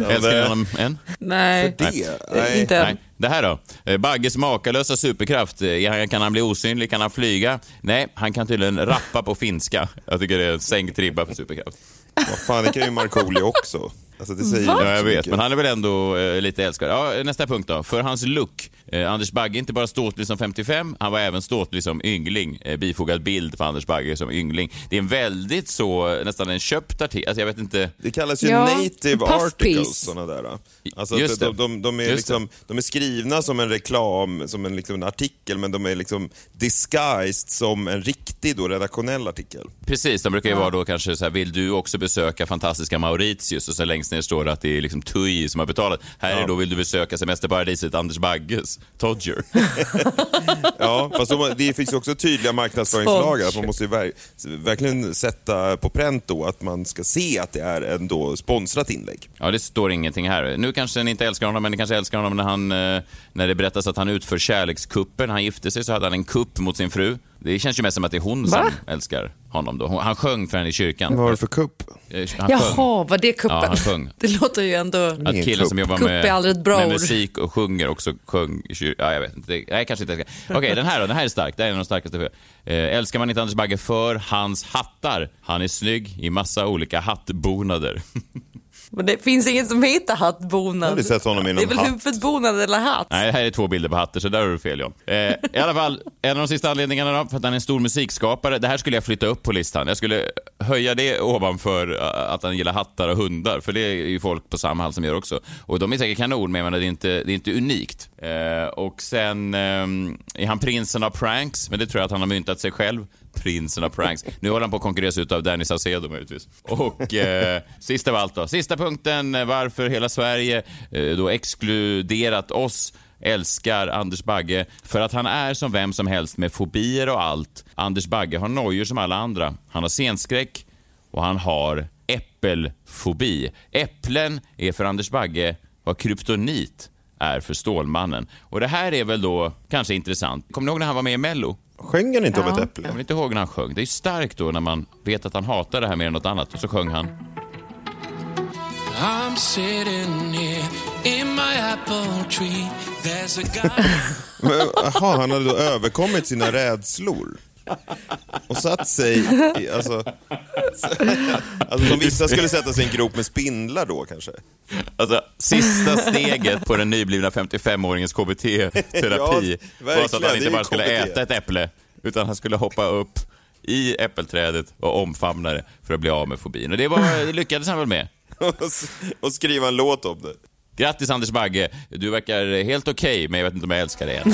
Älskar 0.09 0.33
ni 0.35 0.41
honom 0.41 0.65
än? 0.77 0.97
Nej, 1.19 1.75
Det? 1.77 1.91
Nej. 2.35 2.61
inte 2.61 2.77
än. 2.77 2.83
Nej. 2.85 2.95
Det 3.17 3.27
här 3.29 3.43
då? 3.43 3.59
Eh, 3.91 3.97
Bagges 3.97 4.37
makalösa 4.37 4.97
superkraft. 4.97 5.61
Eh, 5.61 6.07
Kan 6.09 6.21
han 6.21 6.31
bli 6.31 6.41
osynlig? 6.41 6.89
Kan 6.89 7.01
han 7.01 7.09
flyga? 7.09 7.59
Nej, 7.81 8.07
han 8.13 8.33
kan 8.33 8.47
tydligen 8.47 8.85
rappa 8.85 9.23
på 9.23 9.35
finska. 9.35 9.89
Jag 10.05 10.19
tycker 10.19 10.37
det 10.37 10.43
är 10.45 10.53
en 10.53 10.59
sänkt 10.59 10.99
ribba 10.99 11.25
för 11.25 11.33
superkraft. 11.33 11.77
Vad 12.15 12.39
fan, 12.47 12.63
det 12.63 12.71
kan 12.73 12.83
ju 12.83 12.91
Markoolio 12.91 13.41
också. 13.41 13.91
Alltså, 14.19 14.35
det 14.35 14.43
säger 14.43 14.65
Ja, 14.67 14.95
jag 14.95 15.03
vet, 15.03 15.27
men 15.27 15.39
han 15.39 15.51
är 15.51 15.55
väl 15.55 15.65
ändå 15.65 16.17
eh, 16.17 16.41
lite 16.41 16.63
älskad. 16.63 16.89
Ja, 16.89 17.23
nästa 17.23 17.47
punkt 17.47 17.67
då. 17.67 17.83
För 17.83 18.01
hans 18.01 18.25
look. 18.25 18.71
Eh, 18.91 19.11
Anders 19.11 19.31
Bagge 19.31 19.57
är 19.57 19.59
inte 19.59 19.73
bara 19.73 19.87
ståtlig 19.87 20.27
som 20.27 20.37
55, 20.37 20.95
han 20.99 21.11
var 21.11 21.19
även 21.19 21.41
ståtlig 21.41 21.83
som 21.83 22.01
yngling. 22.03 22.59
Eh, 22.61 22.77
bifogad 22.77 23.23
bild 23.23 23.57
på 23.57 23.63
Anders 23.63 23.85
Bagge 23.85 24.17
som 24.17 24.31
yngling. 24.31 24.73
Det 24.89 24.95
är 24.95 24.99
en 24.99 25.07
väldigt 25.07 25.69
så, 25.69 26.23
nästan 26.23 26.49
en 26.49 26.59
köpt 26.59 27.01
artikel. 27.01 27.29
Alltså 27.29 27.41
jag 27.41 27.45
vet 27.47 27.57
inte. 27.57 27.91
Det 27.97 28.11
kallas 28.11 28.43
ju 28.43 28.47
Ja, 28.47 28.65
native 28.65 29.17
puff 29.17 29.29
articles, 29.31 29.87
piece. 29.87 30.05
såna 30.05 30.25
där. 30.25 30.57
Alltså, 30.95 31.19
Just 31.19 31.39
de, 31.39 31.45
det. 31.45 31.57
de, 31.63 31.81
de, 31.81 31.99
är 31.99 32.03
Just 32.03 32.15
liksom, 32.17 32.49
de 32.67 32.77
är 32.77 32.81
skrivna 32.81 33.41
som 33.41 33.59
en 33.59 33.69
reklam, 33.69 34.47
som 34.47 34.65
en, 34.65 34.75
liksom, 34.75 34.95
en 34.95 35.03
artikel, 35.03 35.57
men 35.57 35.71
de 35.71 35.85
är 35.85 35.95
liksom 35.95 36.29
disguised 36.53 37.49
som 37.49 37.87
en 37.87 38.01
riktig 38.01 38.55
då, 38.55 38.67
redaktionell 38.67 39.27
artikel. 39.27 39.67
Precis, 39.85 40.23
de 40.23 40.31
brukar 40.31 40.49
ju 40.49 40.55
vara 40.55 40.69
då 40.69 40.85
kanske 40.85 41.15
så 41.15 41.25
här, 41.25 41.31
vill 41.31 41.51
du 41.51 41.71
också 41.71 41.97
besöka 41.97 42.45
fantastiska 42.45 42.99
Mauritius? 42.99 43.67
Och 43.67 43.75
så 43.75 43.85
längst 43.85 44.06
ner 44.11 44.21
står 44.21 44.45
det 44.45 44.51
att 44.51 44.61
det 44.61 44.77
är 44.77 44.81
liksom 44.81 45.01
TUI 45.01 45.49
som 45.49 45.59
har 45.59 45.65
betalat. 45.65 45.99
Här 46.19 46.35
är 46.37 46.41
Ja. 46.41 46.47
då, 46.47 46.55
vill 46.55 46.69
du 46.69 46.75
besöka 46.75 47.17
semesterparadiset 47.17 47.93
Anders 47.95 48.17
Bagges, 48.17 48.79
Todger. 48.97 49.43
Ja, 50.79 51.11
fast 51.17 51.31
de, 51.31 51.53
det 51.57 51.73
finns 51.75 51.93
ju 51.93 51.97
också 51.97 52.15
tydliga 52.15 52.53
marknadsföringslagar. 52.53 53.55
Man 53.55 53.65
måste 53.65 53.87
ver, 53.87 54.11
verkligen 54.63 55.15
sätta 55.15 55.77
på 55.77 55.89
pränt 55.89 56.27
då 56.27 56.45
att 56.45 56.61
man 56.61 56.85
ska 56.85 57.03
se 57.03 57.39
att 57.39 57.51
det 57.51 57.59
är 57.61 57.81
en 57.81 58.07
då 58.07 58.35
sponsrat 58.37 58.89
inlägg. 58.89 59.29
Ja, 59.37 59.51
det 59.51 59.59
står 59.59 59.91
ingenting 59.91 60.29
här. 60.29 60.57
Nu 60.57 60.73
kanske 60.73 61.03
ni 61.03 61.11
inte 61.11 61.25
älskar 61.25 61.45
honom, 61.45 61.63
men 61.63 61.71
ni 61.71 61.77
kanske 61.77 61.95
älskar 61.95 62.17
honom 62.17 62.37
när, 62.37 62.43
han, 62.43 62.71
eh, 62.71 63.01
när 63.33 63.47
det 63.47 63.55
berättas 63.55 63.87
att 63.87 63.97
han 63.97 64.09
utför 64.09 64.37
kärlekskuppen. 64.37 65.29
Han 65.29 65.43
gifte 65.43 65.71
sig 65.71 65.83
så 65.83 65.93
hade 65.93 66.05
han 66.05 66.13
en 66.13 66.23
kupp 66.23 66.59
mot 66.59 66.77
sin 66.77 66.89
fru. 66.91 67.17
Det 67.39 67.59
känns 67.59 67.79
ju 67.79 67.83
mest 67.83 67.95
som 67.95 68.03
att 68.03 68.11
det 68.11 68.17
är 68.17 68.21
hon 68.21 68.43
Va? 68.43 68.49
som 68.49 68.93
älskar 68.93 69.33
honom. 69.49 69.77
Då. 69.77 69.87
Hon- 69.87 70.03
Han 70.03 70.15
sjöng 70.15 70.47
för 70.47 70.57
henne 70.57 70.69
i 70.69 70.73
kyrkan. 70.73 71.15
Vad 71.15 71.23
var 71.23 71.31
det 71.31 71.37
för 71.37 71.47
kupp? 71.47 71.83
Eh, 72.09 72.27
sjöng. 72.27 72.47
Jaha, 72.49 73.03
var 73.03 73.17
det 73.17 73.33
kuppen? 73.33 73.57
Ja, 73.61 73.67
han 73.67 73.77
sjöng. 73.77 74.09
Det 74.19 74.27
låter 74.41 74.61
ju 74.61 74.73
ändå... 74.73 74.97
Att 75.07 75.17
killen 75.43 75.59
kupp. 75.59 75.67
som 75.67 75.79
jobbar 75.79 75.97
Kupp 75.97 76.07
med, 76.07 76.65
med 76.65 76.89
musik 76.89 77.37
och 77.37 77.53
sjunger 77.53 77.87
också 77.87 78.13
sjöng 78.25 78.61
i 78.69 78.75
kyrkan. 78.75 79.05
Ja, 79.07 79.13
jag 79.13 79.21
vet 79.21 79.35
inte. 79.37 79.51
Det- 79.53 79.65
Nej, 79.67 79.85
kanske 79.85 80.03
inte. 80.03 80.25
Okej, 80.49 80.75
den 80.75 80.85
här 80.85 80.99
då. 80.99 81.07
Den 81.07 81.15
här 81.15 81.23
är 81.25 81.29
stark. 81.29 81.57
Det 81.57 81.63
är 81.63 81.67
en 81.67 81.73
av 81.73 81.79
de 81.79 81.85
starkaste. 81.85 82.17
Eh, 82.65 82.75
älskar 82.97 83.19
man 83.19 83.29
inte 83.29 83.41
Anders 83.41 83.55
Bagge 83.55 83.77
för 83.77 84.15
hans 84.15 84.63
hattar? 84.63 85.29
Han 85.41 85.61
är 85.61 85.67
snygg 85.67 86.17
i 86.23 86.29
massa 86.29 86.67
olika 86.67 86.99
hattbonader. 86.99 88.01
Men 88.91 89.05
det 89.05 89.23
finns 89.23 89.47
inget 89.47 89.67
som 89.67 89.83
heter 89.83 90.05
Jag 90.07 90.15
har 90.15 90.25
hattbonad. 90.25 90.89
aldrig 90.89 91.05
sett 91.05 91.23
honom 91.23 91.47
i 91.47 91.53
Det 91.53 91.63
är 91.63 91.67
väl 91.67 91.77
hatt. 91.77 91.87
huvudbonad 91.87 92.59
eller 92.61 92.79
hatt? 92.79 93.07
Nej, 93.09 93.31
här 93.31 93.45
är 93.45 93.51
två 93.51 93.67
bilder 93.67 93.89
på 93.89 93.95
hattar, 93.95 94.19
så 94.19 94.29
där 94.29 94.41
har 94.41 94.47
du 94.47 94.59
fel 94.59 94.79
John. 94.79 94.93
Eh, 95.07 95.15
I 95.15 95.57
alla 95.61 95.73
fall, 95.73 96.01
en 96.21 96.31
av 96.31 96.37
de 96.37 96.47
sista 96.47 96.71
anledningarna 96.71 97.23
då, 97.23 97.29
för 97.29 97.37
att 97.37 97.43
han 97.43 97.53
är 97.53 97.55
en 97.57 97.61
stor 97.61 97.79
musikskapare. 97.79 98.59
Det 98.59 98.67
här 98.67 98.77
skulle 98.77 98.97
jag 98.97 99.03
flytta 99.03 99.25
upp 99.25 99.43
på 99.43 99.51
listan. 99.51 99.87
Jag 99.87 99.97
skulle 99.97 100.23
höja 100.59 100.95
det 100.95 101.21
ovanför 101.21 102.01
eh, 102.01 102.33
att 102.33 102.43
han 102.43 102.57
gillar 102.57 102.73
hattar 102.73 103.07
och 103.09 103.17
hundar, 103.17 103.59
för 103.59 103.73
det 103.73 103.79
är 103.79 103.93
ju 103.93 104.19
folk 104.19 104.49
på 104.49 104.57
samma 104.57 104.83
hall 104.83 104.93
som 104.93 105.03
gör 105.03 105.13
också. 105.15 105.39
Och 105.61 105.79
de 105.79 105.93
är 105.93 105.97
säkert 105.97 106.17
kanon, 106.17 106.51
men 106.51 106.59
jag 106.59 106.65
menar, 106.65 106.79
det 106.79 106.85
är 106.85 106.87
inte, 106.89 107.07
det 107.23 107.31
är 107.31 107.35
inte 107.35 107.53
unikt. 107.57 108.09
Eh, 108.21 108.67
och 108.67 109.01
sen 109.01 109.53
eh, 109.53 109.59
är 110.43 110.47
han 110.47 110.59
prinsen 110.59 111.03
av 111.03 111.09
pranks, 111.09 111.69
men 111.69 111.79
det 111.79 111.87
tror 111.87 111.99
jag 111.99 112.05
att 112.05 112.11
han 112.11 112.19
har 112.21 112.27
myntat 112.27 112.59
sig 112.59 112.71
själv. 112.71 113.05
Prinsen 113.37 113.83
av 113.83 113.89
pranks. 113.89 114.25
Nu 114.39 114.49
håller 114.49 114.61
han 114.61 114.71
på 114.71 114.77
att 114.77 114.83
konkurreras 114.83 115.17
ut 115.17 115.31
av 115.31 115.43
Danny 115.43 115.65
Saucedo 115.65 116.09
möjligtvis. 116.09 116.47
Och 116.61 117.13
eh, 117.13 117.61
sista 117.79 118.11
av 118.11 118.17
allt 118.17 118.35
då. 118.35 118.47
Sista 118.47 118.77
punkten, 118.77 119.35
eh, 119.35 119.45
varför 119.45 119.89
hela 119.89 120.09
Sverige 120.09 120.63
eh, 120.91 121.17
då 121.17 121.29
exkluderat 121.29 122.51
oss 122.51 122.93
älskar 123.19 123.87
Anders 123.87 124.23
Bagge 124.23 124.65
för 124.83 125.01
att 125.01 125.13
han 125.13 125.25
är 125.25 125.53
som 125.53 125.71
vem 125.71 125.93
som 125.93 126.07
helst 126.07 126.37
med 126.37 126.51
fobier 126.51 127.09
och 127.09 127.23
allt. 127.23 127.65
Anders 127.75 128.07
Bagge 128.07 128.37
har 128.37 128.47
nojor 128.47 128.85
som 128.85 128.97
alla 128.97 129.15
andra. 129.15 129.53
Han 129.69 129.83
har 129.83 129.89
scenskräck 129.89 130.65
och 131.11 131.23
han 131.23 131.37
har 131.37 131.87
äppelfobi. 132.07 133.51
Äpplen 133.71 134.41
är 134.57 134.71
för 134.71 134.85
Anders 134.85 135.09
Bagge 135.09 135.55
vad 135.83 135.97
kryptonit 135.97 136.89
är 137.19 137.39
för 137.39 137.53
Stålmannen. 137.53 138.27
Och 138.39 138.59
det 138.59 138.67
här 138.67 138.93
är 138.93 139.03
väl 139.03 139.21
då 139.21 139.53
kanske 139.69 139.95
intressant. 139.95 140.45
Kommer 140.51 140.65
ni 140.65 140.71
ihåg 140.71 140.79
när 140.79 140.85
han 140.85 140.95
var 140.95 141.03
med 141.03 141.13
i 141.13 141.17
Mello? 141.17 141.57
Sjöng 141.77 142.15
han 142.15 142.25
inte 142.25 142.39
om 142.39 142.45
Ja. 142.47 142.51
ett 142.51 142.57
Jag 142.57 142.63
äpple? 142.67 142.87
kommer 142.87 142.99
inte 142.99 143.13
ihåg 143.13 143.29
när 143.33 143.37
han 143.37 143.47
sjöng. 143.47 143.73
Det 143.73 143.81
är 143.81 143.85
starkt 143.85 144.37
då 144.37 144.51
när 144.51 144.59
man 144.59 144.85
vet 145.05 145.25
att 145.25 145.33
han 145.33 145.43
hatar 145.43 145.81
det 145.81 145.87
här 145.87 145.95
mer 145.95 146.07
än 146.07 146.13
något 146.13 146.25
annat. 146.25 146.53
Och 146.53 146.59
så 146.59 146.67
sjöng 146.67 146.89
han. 146.89 147.07
I'm 148.99 149.35
sitting 149.35 150.33
here 150.33 150.65
in 151.03 151.35
my 151.35 151.57
apple 151.73 152.23
tree. 152.29 152.67
There's 153.03 153.39
a 153.39 153.49
guy. 153.53 153.85
Men, 154.49 154.67
Jaha, 154.75 155.17
han 155.17 155.31
hade 155.31 155.43
då 155.45 155.55
överkommit 155.55 156.27
sina 156.27 156.51
rädslor. 156.51 157.37
Och 158.47 158.57
satt 158.57 158.87
sig 158.87 159.19
i, 159.63 159.69
alltså... 159.69 160.03
Alltså 161.69 161.87
som 161.87 161.99
vissa 161.99 162.27
skulle 162.27 162.49
sätta 162.49 162.73
sig 162.73 162.83
i 162.83 162.87
en 162.87 162.93
grop 162.93 163.15
med 163.15 163.25
spindlar 163.25 163.85
då 163.85 164.05
kanske. 164.05 164.31
Alltså, 164.95 165.21
sista 165.37 165.97
steget 165.97 166.65
på 166.65 166.75
den 166.77 166.89
nyblivna 166.89 167.29
55-åringens 167.29 168.13
KBT-terapi 168.13 169.57
Ja, 169.79 169.85
var 169.85 170.07
så 170.07 170.17
att 170.17 170.23
verkligen. 170.23 170.23
han 170.29 170.37
inte 170.37 170.49
bara 170.51 170.63
skulle 170.63 170.83
KBT. 170.83 171.09
äta 171.11 171.21
ett 171.21 171.31
äpple, 171.31 171.69
utan 172.03 172.25
han 172.25 172.35
skulle 172.35 172.55
hoppa 172.55 172.85
upp 172.85 173.19
i 173.63 173.95
äppelträdet 174.01 174.73
och 174.79 175.01
omfamna 175.01 175.53
det 175.53 175.63
för 175.87 175.93
att 175.93 175.99
bli 175.99 176.09
av 176.09 176.27
med 176.27 176.39
fobin. 176.39 176.71
Och 176.71 176.77
det, 176.77 176.87
var, 176.87 177.25
det 177.25 177.33
lyckades 177.33 177.67
han 177.67 177.77
väl 177.77 177.87
med. 177.87 178.07
Och 179.19 179.33
skriva 179.33 179.67
en 179.67 179.75
låt 179.75 180.05
om 180.05 180.21
det. 180.21 180.33
Grattis 180.83 181.09
Anders 181.09 181.29
Bagge, 181.31 181.69
du 181.89 182.09
verkar 182.09 182.63
helt 182.63 182.87
okej, 182.87 183.27
men 183.27 183.39
jag 183.39 183.45
vet 183.45 183.53
inte 183.53 183.63
om 183.65 183.71
jag 183.71 183.79
älskar 183.81 184.05
dig 184.05 184.17
än. 184.17 184.33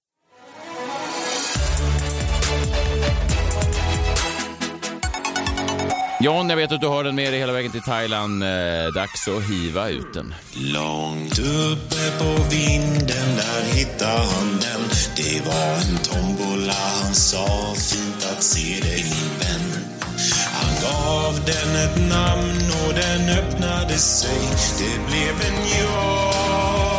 John, 6.23 6.49
jag 6.49 6.57
vet 6.57 6.71
att 6.71 6.81
du 6.81 6.87
har 6.87 7.03
den 7.03 7.15
med 7.15 7.33
dig 7.33 7.39
hela 7.39 7.53
vägen 7.53 7.71
till 7.71 7.81
Thailand. 7.81 8.43
Eh, 8.43 8.93
dags 8.95 9.27
att 9.27 9.43
hiva 9.43 9.89
ut 9.89 10.13
den. 10.13 10.33
Långt 10.53 11.39
uppe 11.39 12.11
på 12.19 12.43
vinden 12.51 13.35
där 13.37 13.73
hittade 13.73 14.11
han 14.11 14.59
den 14.61 14.81
Det 15.15 15.45
var 15.45 15.75
en 15.75 15.97
tombola, 15.97 16.73
han 17.03 17.13
sa 17.13 17.73
fint 17.75 18.27
att 18.31 18.43
se 18.43 18.79
dig 18.81 19.03
min 19.03 19.39
vän 19.39 19.83
Han 20.53 20.73
gav 20.81 21.45
den 21.45 21.75
ett 21.75 22.09
namn 22.09 22.71
och 22.85 22.93
den 22.93 23.29
öppnade 23.29 23.93
sig 23.93 24.39
Det 24.79 25.07
blev 25.07 25.53
en 25.53 25.67
ja 25.79 26.90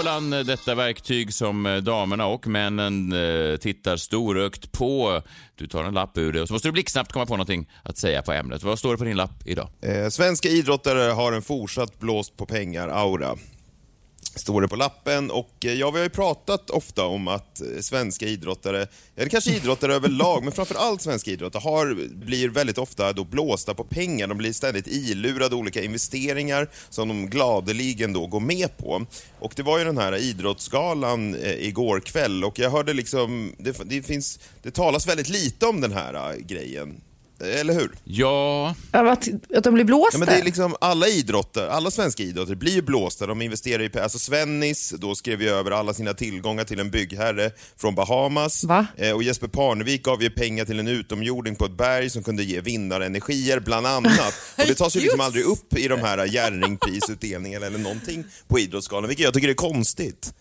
Jombolan, 0.00 0.32
eh, 0.32 0.40
detta 0.40 0.74
verktyg 0.74 1.34
som 1.34 1.66
eh, 1.66 1.76
damerna 1.76 2.26
och 2.26 2.46
männen 2.46 3.12
eh, 3.12 3.56
tittar 3.56 3.96
storögt 3.96 4.72
på. 4.72 5.22
Du 5.56 5.66
tar 5.66 5.84
en 5.84 5.94
lapp 5.94 6.18
ur 6.18 6.32
det 6.32 6.42
och 6.42 6.48
så 6.48 6.54
måste 6.54 6.68
du 6.68 6.72
blixtsnabbt 6.72 7.12
komma 7.12 7.26
på 7.26 7.32
någonting 7.32 7.68
att 7.82 7.98
säga 7.98 8.22
på 8.22 8.32
ämnet. 8.32 8.62
Vad 8.62 8.78
står 8.78 8.92
det 8.92 8.98
på 8.98 9.04
din 9.04 9.16
lapp 9.16 9.46
idag? 9.46 9.68
Eh, 9.82 10.08
svenska 10.08 10.48
idrottare 10.48 11.10
har 11.10 11.32
en 11.32 11.42
fortsatt 11.42 11.98
blåst 11.98 12.36
på 12.36 12.46
pengar-aura. 12.46 13.36
Står 14.34 14.60
det 14.60 14.68
på 14.68 14.76
lappen 14.76 15.30
och 15.30 15.50
eh, 15.64 15.72
ja, 15.72 15.90
vi 15.90 15.98
har 15.98 16.04
ju 16.04 16.10
pratat 16.10 16.70
ofta 16.70 17.04
om 17.04 17.28
att 17.28 17.60
eh, 17.60 17.66
svenska 17.80 18.26
idrottare, 18.26 18.86
eller 19.16 19.28
kanske 19.28 19.50
idrottare 19.50 19.94
överlag, 20.00 20.44
men 20.44 20.52
framförallt 20.52 21.02
svenska 21.02 21.30
idrottare 21.30 21.60
har, 21.60 22.08
blir 22.24 22.48
väldigt 22.48 22.78
ofta 22.78 23.12
då 23.12 23.24
blåsta 23.24 23.74
på 23.74 23.84
pengar. 23.84 24.26
De 24.26 24.38
blir 24.38 24.52
ständigt 24.52 24.86
ilurade 24.86 25.56
olika 25.56 25.82
investeringar 25.82 26.68
som 26.90 27.08
de 27.08 27.30
gladeligen 27.30 28.12
då 28.12 28.26
går 28.26 28.40
med 28.40 28.76
på. 28.76 29.06
Och 29.38 29.52
det 29.56 29.62
var 29.62 29.78
ju 29.78 29.84
den 29.84 29.98
här 29.98 30.16
idrottsgalan 30.16 31.34
eh, 31.34 31.66
igår 31.66 32.00
kväll 32.00 32.44
och 32.44 32.58
jag 32.58 32.70
hörde 32.70 32.92
liksom, 32.92 33.52
det, 33.58 33.80
det 33.84 34.02
finns, 34.02 34.38
det 34.62 34.70
talas 34.70 35.06
väldigt 35.06 35.28
lite 35.28 35.66
om 35.66 35.80
den 35.80 35.92
här 35.92 36.14
eh, 36.14 36.36
grejen. 36.36 37.00
Eller 37.40 37.74
hur? 37.74 37.90
Ja, 38.04 38.74
Att, 38.90 39.28
att 39.56 39.64
de 39.64 39.74
blir 39.74 39.84
blåsta? 39.84 40.14
Ja, 40.14 40.18
men 40.18 40.28
det 40.28 40.40
är 40.40 40.44
liksom 40.44 40.76
alla 40.80 41.08
idrotter, 41.08 41.68
alla 41.68 41.90
svenska 41.90 42.22
idrotter 42.22 42.54
blir 42.54 42.72
ju 42.72 42.82
blåsta. 42.82 43.26
De 43.26 43.42
investerar 43.42 43.82
i, 43.82 43.98
alltså 43.98 44.18
Svennis, 44.18 44.94
då 44.98 45.14
skrev 45.14 45.42
ju 45.42 45.48
över 45.48 45.70
alla 45.70 45.94
sina 45.94 46.14
tillgångar 46.14 46.64
till 46.64 46.80
en 46.80 46.90
byggherre 46.90 47.50
från 47.76 47.94
Bahamas. 47.94 48.64
Va? 48.64 48.86
Eh, 48.96 49.12
och 49.12 49.22
Jesper 49.22 49.48
Parnevik 49.48 50.02
gav 50.04 50.22
ju 50.22 50.30
pengar 50.30 50.64
till 50.64 50.78
en 50.80 50.88
utomjording 50.88 51.56
på 51.56 51.64
ett 51.64 51.76
berg 51.76 52.10
som 52.10 52.22
kunde 52.22 52.42
ge 52.44 52.60
vinnarenergier, 52.60 53.60
bland 53.60 53.86
annat. 53.86 54.34
Och 54.58 54.64
det 54.66 54.74
tas 54.74 54.96
ju 54.96 55.00
liksom 55.00 55.20
aldrig 55.20 55.44
upp 55.44 55.78
i 55.78 55.88
de 55.88 56.00
här 56.00 56.26
Jerringprisutdelningarna 56.26 57.66
eller 57.66 57.78
någonting 57.78 58.24
på 58.48 58.58
Idrottsgalan, 58.58 59.08
vilket 59.08 59.24
jag 59.24 59.34
tycker 59.34 59.48
är 59.48 59.54
konstigt. 59.54 60.34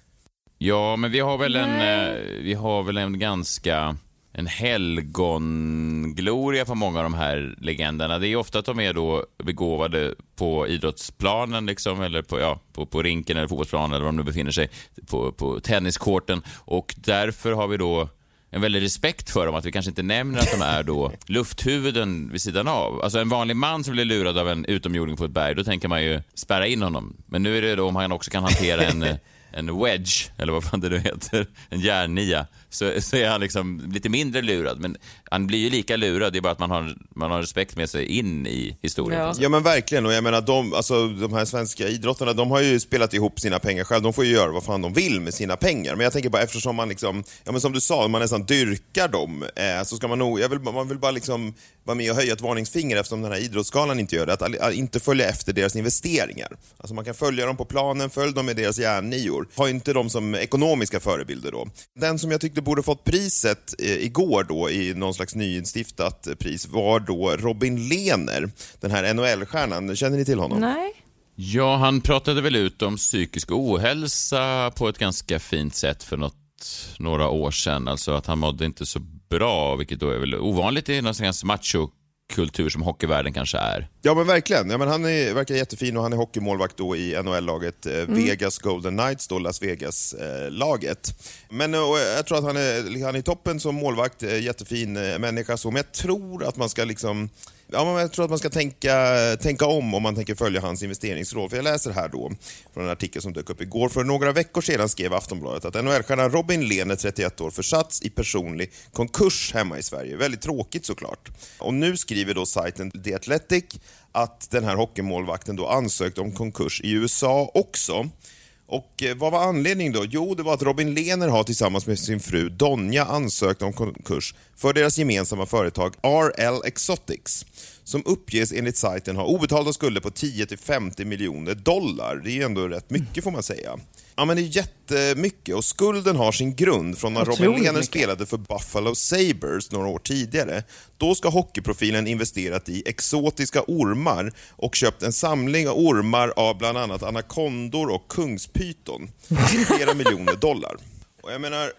ja 0.58 0.96
men 0.96 1.12
vi 1.12 1.20
har 1.20 1.38
väl 1.38 1.56
en, 1.56 1.80
eh, 1.82 2.14
vi 2.44 2.54
har 2.54 2.84
väl 2.84 2.98
en 2.98 3.20
ganska 3.20 3.98
en 4.32 4.48
helgongloria 4.48 6.65
på 6.65 6.76
många 6.76 7.00
av 7.00 7.04
de 7.04 7.13
här 7.13 7.56
legenderna. 7.58 8.20
Det 8.20 8.28
är 8.28 8.36
ofta 8.36 8.60
att 8.60 8.65
de 8.65 8.80
är 8.80 8.94
då 8.94 9.26
begåvade 9.44 10.15
på 10.36 10.68
idrottsplanen 10.68 11.65
liksom, 11.65 12.02
eller 12.02 12.22
på, 12.22 12.39
ja, 12.39 12.60
på, 12.74 12.86
på 12.86 13.02
rinken 13.02 13.38
eller 13.38 13.48
fotbollsplanen 13.48 13.92
eller 13.92 14.06
var 14.06 14.12
de 14.12 14.18
nu 14.18 14.24
befinner 14.24 14.52
sig, 14.52 14.70
på, 15.08 15.32
på 15.32 15.60
tenniskorten. 15.60 16.42
Och 16.58 16.96
därför 16.98 17.52
har 17.52 17.68
vi 17.68 17.78
då 17.78 18.10
en 18.52 18.62
väldig 18.62 18.82
respekt 18.82 19.30
för 19.30 19.46
dem, 19.46 19.56
att 19.56 19.65
vi 19.65 19.72
kanske 19.72 19.89
inte 19.89 20.04
nämner 20.04 20.39
att 20.39 20.52
de 20.52 20.62
är 20.62 20.84
då 20.84 21.12
lufthuvuden 21.26 22.30
vid 22.32 22.42
sidan 22.42 22.68
av. 22.68 23.02
Alltså 23.02 23.20
en 23.20 23.30
vanlig 23.30 23.56
man 23.56 23.84
som 23.84 23.94
blir 23.94 24.06
lurad 24.06 24.38
av 24.38 24.50
en 24.50 24.65
utomjording 24.65 25.18
på 25.18 25.26
ett 25.26 25.32
berg, 25.32 25.56
då 25.56 25.63
tänker 25.63 25.88
man 25.88 26.04
ju 26.04 26.22
spärra 26.34 26.68
in 26.68 26.82
honom. 26.82 27.15
Men 27.26 27.44
nu 27.44 27.58
är 27.58 27.62
det 27.62 27.76
då 27.76 27.88
om 27.88 27.96
han 27.96 28.12
också 28.12 28.32
kan 28.32 28.44
hantera 28.44 28.84
en, 28.84 29.04
en 29.52 29.80
wedge, 29.80 30.32
eller 30.38 30.54
vad 30.54 30.63
fan 30.63 30.80
det 30.80 30.89
nu 30.89 31.00
heter, 31.00 31.48
en 31.70 31.80
järnnia, 31.80 32.48
så, 32.70 33.02
så 33.02 33.16
är 33.16 33.30
han 33.30 33.42
liksom 33.42 33.92
lite 33.94 34.10
mindre 34.10 34.42
lurad. 34.42 34.80
Men 34.80 34.98
han 35.24 35.48
blir 35.48 35.60
ju 35.60 35.70
lika 35.70 35.96
lurad, 35.96 36.34
det 36.34 36.40
är 36.40 36.42
bara 36.42 36.54
att 36.54 36.60
man 36.60 36.72
har, 36.72 36.96
man 37.16 37.32
har 37.32 37.42
respekt 37.42 37.76
med 37.76 37.90
sig 37.90 38.06
in 38.06 38.48
i 38.48 38.78
historien. 38.82 39.22
Ja. 39.22 39.34
Ja 39.40 39.50
men 39.50 39.64
verkligen, 39.64 40.06
och 40.06 40.14
jag 40.14 40.24
menar 40.24 40.42
de, 40.42 40.74
alltså, 40.74 41.08
de 41.08 41.34
här 41.34 41.46
svenska 41.46 41.88
idrottarna, 41.88 42.34
de 42.34 42.52
har 42.52 42.62
ju 42.62 42.80
spelat 42.80 43.14
ihop 43.14 43.40
sina 43.40 43.60
pengar 43.60 43.84
själv, 43.84 44.04
de 44.04 44.14
får 44.14 44.26
ju 44.26 44.32
göra 44.32 44.52
vad 44.52 44.64
fan 44.64 44.82
de 44.82 44.94
vill 44.94 45.22
med 45.22 45.34
sina 45.34 45.56
pengar. 45.56 45.96
Men 45.96 46.04
jag 46.04 46.14
tänker 46.14 46.30
bara 46.30 46.42
eftersom 46.42 46.76
man 46.76 46.90
liksom, 46.90 47.24
ja 47.44 47.52
men 47.52 47.62
som 47.62 47.72
du 47.72 47.82
sa, 47.82 48.08
man 48.08 48.22
nästan 48.22 48.46
dyrkar 48.46 49.08
dem, 49.08 49.44
eh, 49.56 49.84
så 49.86 49.96
ska 49.96 50.08
man 50.08 50.20
nog, 50.20 50.40
jag 50.40 50.50
vill, 50.50 50.60
man 50.60 50.88
vill 50.88 50.98
bara 50.98 51.12
liksom 51.12 51.54
vara 51.84 51.96
med 51.96 52.12
och 52.12 52.18
höja 52.18 52.34
ett 52.34 52.42
varningsfinger 52.42 52.98
eftersom 52.98 53.22
den 53.22 53.32
här 53.32 53.40
idrottsgalan 53.40 54.00
inte 54.00 54.16
gör 54.16 54.26
det, 54.26 54.34
att, 54.34 54.42
att 54.42 54.74
inte 54.74 55.00
följa 55.00 55.30
efter 55.30 55.54
deras 55.54 55.76
investeringar. 55.76 56.48
Alltså 56.78 56.94
man 56.94 57.06
kan 57.06 57.14
följa 57.14 57.46
dem 57.46 57.58
på 57.58 57.66
planen, 57.66 58.10
följ 58.10 58.34
dem 58.34 58.46
med 58.46 58.56
deras 58.56 58.80
järnnior. 58.80 59.48
Ha 59.56 59.70
inte 59.70 59.94
dem 59.94 60.10
som 60.10 60.36
ekonomiska 60.36 61.00
förebilder 61.00 61.52
då. 61.52 61.68
Den 61.96 62.20
som 62.20 62.32
jag 62.32 62.42
tyckte 62.42 62.59
borde 62.62 62.84
fått 62.84 63.04
priset 63.04 63.76
eh, 63.80 64.06
igår 64.06 64.43
då 64.43 64.69
i 64.69 64.93
någon 64.93 65.13
slags 65.13 65.36
nyinstiftat 65.36 66.28
pris 66.39 66.67
var 66.67 67.00
då 67.00 67.36
Robin 67.38 67.88
Lehner, 67.88 68.52
den 68.80 68.91
här 68.91 69.13
NHL-stjärnan. 69.13 69.95
Känner 69.95 70.17
ni 70.17 70.26
till 70.26 70.39
honom? 70.39 70.60
Nej. 70.60 70.93
Ja, 71.36 71.78
han 71.78 72.02
pratade 72.02 72.41
väl 72.41 72.56
ut 72.56 72.82
om 72.82 72.98
psykisk 72.98 73.52
ohälsa 73.52 74.72
på 74.76 74.89
ett 74.89 74.98
ganska 74.98 75.39
fint 75.39 75.76
sätt 75.76 76.04
för 76.04 76.17
något, 76.17 76.36
några 76.98 77.30
år 77.30 77.52
sedan. 77.52 77.88
Alltså 77.88 78.12
att 78.12 78.26
han 78.26 78.39
mådde 78.39 78.65
inte 78.65 78.86
så 78.86 79.00
bra, 79.30 79.76
vilket 79.76 80.00
då 80.00 80.10
är 80.10 80.17
väl 80.17 80.36
ovanligt 80.36 80.89
i 80.89 81.02
någon 81.02 81.15
slags 81.15 81.43
machokultur 82.30 82.70
som 82.70 82.82
hockeyvärlden 82.82 83.34
kanske 83.34 83.58
är. 83.58 83.88
Ja 84.02 84.13
men 84.15 84.28
verkligen. 84.28 84.70
Ja, 84.70 84.78
men 84.78 84.88
han 84.88 85.06
är, 85.06 85.34
verkar 85.34 85.56
jättefin 85.56 85.98
och 85.98 86.04
han 86.04 86.13
är 86.13 86.18
hockeymålvakt 86.18 86.78
då 86.78 86.96
i 86.96 87.24
NHL-laget 87.24 87.86
eh, 87.86 87.94
Vegas 87.94 88.60
Golden 88.60 88.98
Knights, 88.98 89.28
då 89.28 89.39
Las 89.39 89.62
Vegas-laget. 89.62 91.13
men 91.50 91.74
eh, 91.74 91.80
jag 92.15 92.26
tror 92.26 92.38
att 92.38 92.44
han 92.44 92.58
är, 92.58 93.04
han 93.06 93.15
är 93.15 93.20
i 93.20 93.24
toppen 93.24 93.60
som 93.60 93.76
målvakt, 93.76 94.24
eh, 94.24 94.39
jättefin 94.39 94.98
eh, 94.98 95.20
människa 95.20 95.58
så, 95.58 95.72
men 95.72 95.78
jag 95.78 95.92
tror 95.92 96.44
att 96.44 96.58
man 96.58 96.70
ska 96.70 96.84
liksom 96.84 97.30
Ja, 97.72 97.86
men 97.86 97.94
jag 97.94 98.12
tror 98.12 98.26
att 98.26 98.30
man 98.30 98.40
ska 98.40 98.50
tänka, 98.50 99.16
tänka 99.42 99.66
om 99.66 99.94
om 99.94 100.04
man 100.04 100.16
tänker 100.16 100.36
följa 100.36 100.62
hans 100.62 100.84
investeringsråd. 100.84 101.50
För 101.50 101.58
jag 101.58 101.64
läser 101.64 101.92
här 101.92 102.10
då 102.10 102.32
från 102.74 102.84
en 102.84 102.90
artikel 102.90 103.22
som 103.22 103.34
dök 103.34 103.50
upp 103.50 103.62
igår. 103.62 103.90
För 103.90 104.04
några 104.04 104.32
veckor 104.32 104.62
sedan 104.62 104.90
skrev 104.90 105.14
Aftonbladet 105.14 105.66
att 105.66 105.84
NHL-stjärnan 105.84 106.32
Robin 106.32 106.68
Lehner, 106.68 106.96
31 106.96 107.42
år, 107.42 107.52
försatts 107.52 108.02
i 108.02 108.10
personlig 108.10 108.72
konkurs 108.92 109.54
hemma 109.54 109.78
i 109.78 109.84
Sverige. 109.84 110.16
Väldigt 110.16 110.42
tråkigt 110.42 110.86
såklart. 110.86 111.30
Och 111.58 111.74
nu 111.74 111.98
skriver 111.98 112.34
då 112.34 112.46
sajten 112.46 112.92
The 112.92 113.16
Athletic 113.16 113.66
att 114.12 114.48
den 114.52 114.64
här 114.64 114.76
hockeymålvakten 114.76 115.56
då 115.56 115.68
ansökt 115.68 116.18
om 116.18 116.32
konkurs 116.32 116.82
i 116.82 116.92
USA 116.92 117.52
också. 117.54 118.10
Och 118.70 119.04
eh, 119.04 119.16
vad 119.16 119.32
var 119.32 119.44
anledningen 119.44 119.94
då? 119.94 120.06
Jo, 120.10 120.36
det 120.36 120.44
var 120.44 120.54
att 120.54 120.62
Robin 120.62 120.94
Lehner 120.94 121.28
har 121.28 121.44
tillsammans 121.44 121.88
med 121.88 122.00
sin 122.00 122.20
fru 122.20 122.50
Donja 122.50 123.06
ansökt 123.06 123.62
om 123.62 123.74
konkurs 123.74 124.36
för 124.56 124.74
deras 124.74 124.98
gemensamma 124.98 125.46
företag 125.46 125.96
RL 126.04 126.62
Exotics 126.66 127.46
som 127.84 128.04
uppges 128.06 128.52
enligt 128.54 128.78
sajten 128.78 129.16
ha 129.16 129.24
obetalda 129.24 129.74
skulder 129.74 130.02
på 130.02 130.10
10-50 130.10 131.06
miljoner 131.06 131.56
dollar. 131.56 132.22
Det 132.24 132.32
är 132.32 132.34
ju 132.34 132.44
ändå 132.44 132.68
rätt 132.68 132.90
mycket 132.90 133.24
får 133.24 133.32
man 133.32 133.44
säga. 133.44 133.80
Ja 134.20 134.26
men 134.26 134.38
det 134.38 134.44
är 134.44 134.58
jättemycket 134.58 135.56
och 135.56 135.66
skulden 135.66 136.16
har 136.16 136.32
sin 136.32 136.56
grund 136.56 136.98
från 136.98 137.14
när 137.14 137.26
Robin 137.26 137.64
Lehner 137.64 137.82
spelade 137.82 138.26
för 138.26 138.38
Buffalo 138.38 138.96
Sabres 138.96 139.72
några 139.72 139.88
år 139.88 140.00
tidigare. 140.00 140.64
Då 140.98 141.16
ska 141.16 141.30
hockeyprofilen 141.30 142.08
investerat 142.08 142.70
i 142.70 142.84
exotiska 142.86 143.64
ormar 143.68 144.34
och 144.50 144.76
köpt 144.76 145.04
en 145.04 145.14
samling 145.14 145.70
av 145.70 145.78
ormar 145.78 146.34
av 146.36 146.58
bland 146.58 146.78
annat 146.78 147.04
anakondor 147.04 147.90
och 147.90 148.08
kungspyton 148.08 149.12
till 149.50 149.66
flera 149.66 149.94
miljoner 149.94 150.36
dollar. 150.36 150.76
Och 151.22 151.32
jag 151.32 151.42
menar, 151.42 151.72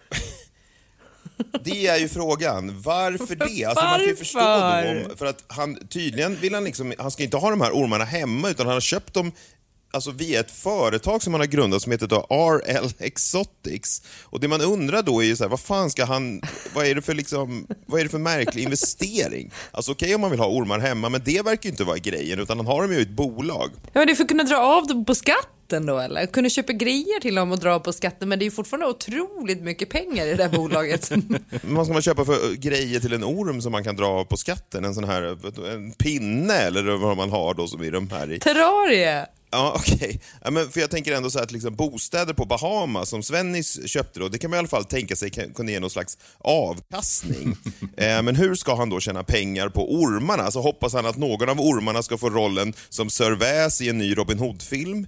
det 1.63 1.87
är 1.87 1.97
ju 1.97 2.09
frågan. 2.09 2.81
Varför 2.81 3.35
det? 3.35 3.65
Alltså 3.65 3.85
man 3.85 3.99
kan 3.99 4.07
ju 4.07 4.15
förstå 4.15 4.39
då 4.39 5.11
om, 5.11 5.17
för 5.17 5.25
att 5.25 5.43
han 5.47 5.87
tydligen 5.87 6.35
vill 6.35 6.53
han 6.53 6.63
liksom, 6.63 6.93
han 6.97 7.11
ska 7.11 7.23
inte 7.23 7.37
ha 7.37 7.49
de 7.49 7.61
här 7.61 7.71
ormarna 7.71 8.05
hemma 8.05 8.49
utan 8.49 8.65
han 8.65 8.73
har 8.73 8.81
köpt 8.81 9.13
dem 9.13 9.31
alltså 9.91 10.11
via 10.11 10.39
ett 10.39 10.51
företag 10.51 11.23
som 11.23 11.33
han 11.33 11.41
har 11.41 11.47
grundat 11.47 11.81
som 11.81 11.91
heter 11.91 12.07
då 12.07 12.27
RL 12.29 12.89
Exotics. 12.99 14.01
Och 14.23 14.39
det 14.39 14.47
man 14.47 14.61
undrar 14.61 15.01
då 15.01 15.23
är 15.23 15.25
ju 15.25 15.35
så 15.35 15.43
här, 15.43 15.49
vad 15.49 15.59
fan 15.59 15.89
ska 15.89 16.05
han, 16.05 16.41
vad 16.75 16.85
är 16.85 16.95
det 16.95 17.01
för 17.01 17.13
liksom, 17.13 17.67
vad 17.85 17.99
är 17.99 18.03
det 18.03 18.09
för 18.09 18.19
märklig 18.19 18.63
investering? 18.63 19.51
Alltså 19.71 19.91
okej 19.91 20.15
om 20.15 20.21
man 20.21 20.31
vill 20.31 20.39
ha 20.39 20.47
ormar 20.47 20.79
hemma, 20.79 21.09
men 21.09 21.21
det 21.25 21.45
verkar 21.45 21.63
ju 21.63 21.69
inte 21.69 21.83
vara 21.83 21.97
grejen, 21.97 22.39
utan 22.39 22.57
han 22.57 22.67
har 22.67 22.81
dem 22.81 22.91
ju 22.91 22.99
i 22.99 23.01
ett 23.01 23.09
bolag. 23.09 23.69
Ja, 23.83 23.89
men 23.93 24.07
det 24.07 24.13
är 24.13 24.15
för 24.15 24.23
att 24.23 24.29
kunna 24.29 24.43
dra 24.43 24.57
av 24.57 24.87
dem 24.87 25.05
på 25.05 25.15
skatten 25.15 25.85
då 25.85 25.99
eller? 25.99 26.25
Kunna 26.25 26.49
köpa 26.49 26.73
grejer 26.73 27.19
till 27.19 27.35
dem 27.35 27.51
och 27.51 27.59
dra 27.59 27.79
på 27.79 27.93
skatten 27.93 28.29
men 28.29 28.39
det 28.39 28.43
är 28.43 28.47
ju 28.47 28.51
fortfarande 28.51 28.87
otroligt 28.87 29.61
mycket 29.61 29.89
pengar 29.89 30.25
i 30.25 30.29
det 30.29 30.35
där 30.35 30.49
bolaget. 30.49 31.11
Vad 31.61 31.85
ska 31.85 31.93
man 31.93 32.01
köpa 32.01 32.25
för 32.25 32.55
grejer 32.55 32.99
till 32.99 33.13
en 33.13 33.23
orm 33.23 33.61
som 33.61 33.71
man 33.71 33.83
kan 33.83 33.95
dra 33.95 34.07
av 34.07 34.25
på 34.25 34.37
skatten? 34.37 34.85
En 34.85 34.95
sån 34.95 35.03
här 35.03 35.37
en 35.73 35.91
pinne 35.91 36.53
eller 36.53 36.97
vad 36.97 37.17
man 37.17 37.29
har 37.29 37.53
då 37.53 37.67
som 37.67 37.81
är 37.83 37.91
de 37.91 38.09
här 38.09 38.31
i. 38.31 38.39
Terrarie! 38.39 39.27
Ja, 39.51 39.73
okej. 39.79 40.21
Ja, 40.41 40.51
men 40.51 40.69
för 40.69 40.81
jag 40.81 40.91
tänker 40.91 41.15
ändå 41.15 41.29
så 41.29 41.39
att 41.39 41.51
liksom 41.51 41.75
bostäder 41.75 42.33
på 42.33 42.45
Bahamas 42.45 43.09
som 43.09 43.23
Svennis 43.23 43.87
köpte 43.87 44.19
då, 44.19 44.27
det 44.29 44.37
kan 44.37 44.49
man 44.49 44.57
i 44.57 44.59
alla 44.59 44.67
fall 44.67 44.85
tänka 44.85 45.15
sig 45.15 45.29
kunna 45.29 45.71
ge 45.71 45.79
någon 45.79 45.89
slags 45.89 46.17
avkastning. 46.37 47.57
eh, 47.97 48.21
men 48.21 48.35
hur 48.35 48.55
ska 48.55 48.75
han 48.75 48.89
då 48.89 48.99
tjäna 48.99 49.23
pengar 49.23 49.69
på 49.69 49.93
ormarna? 49.93 50.43
Alltså 50.43 50.59
hoppas 50.59 50.93
han 50.93 51.05
att 51.05 51.17
någon 51.17 51.49
av 51.49 51.61
ormarna 51.61 52.03
ska 52.03 52.17
få 52.17 52.29
rollen 52.29 52.73
som 52.89 53.09
Sir 53.09 53.31
Väs 53.31 53.81
i 53.81 53.89
en 53.89 53.97
ny 53.97 54.17
Robin 54.17 54.39
Hood-film? 54.39 55.07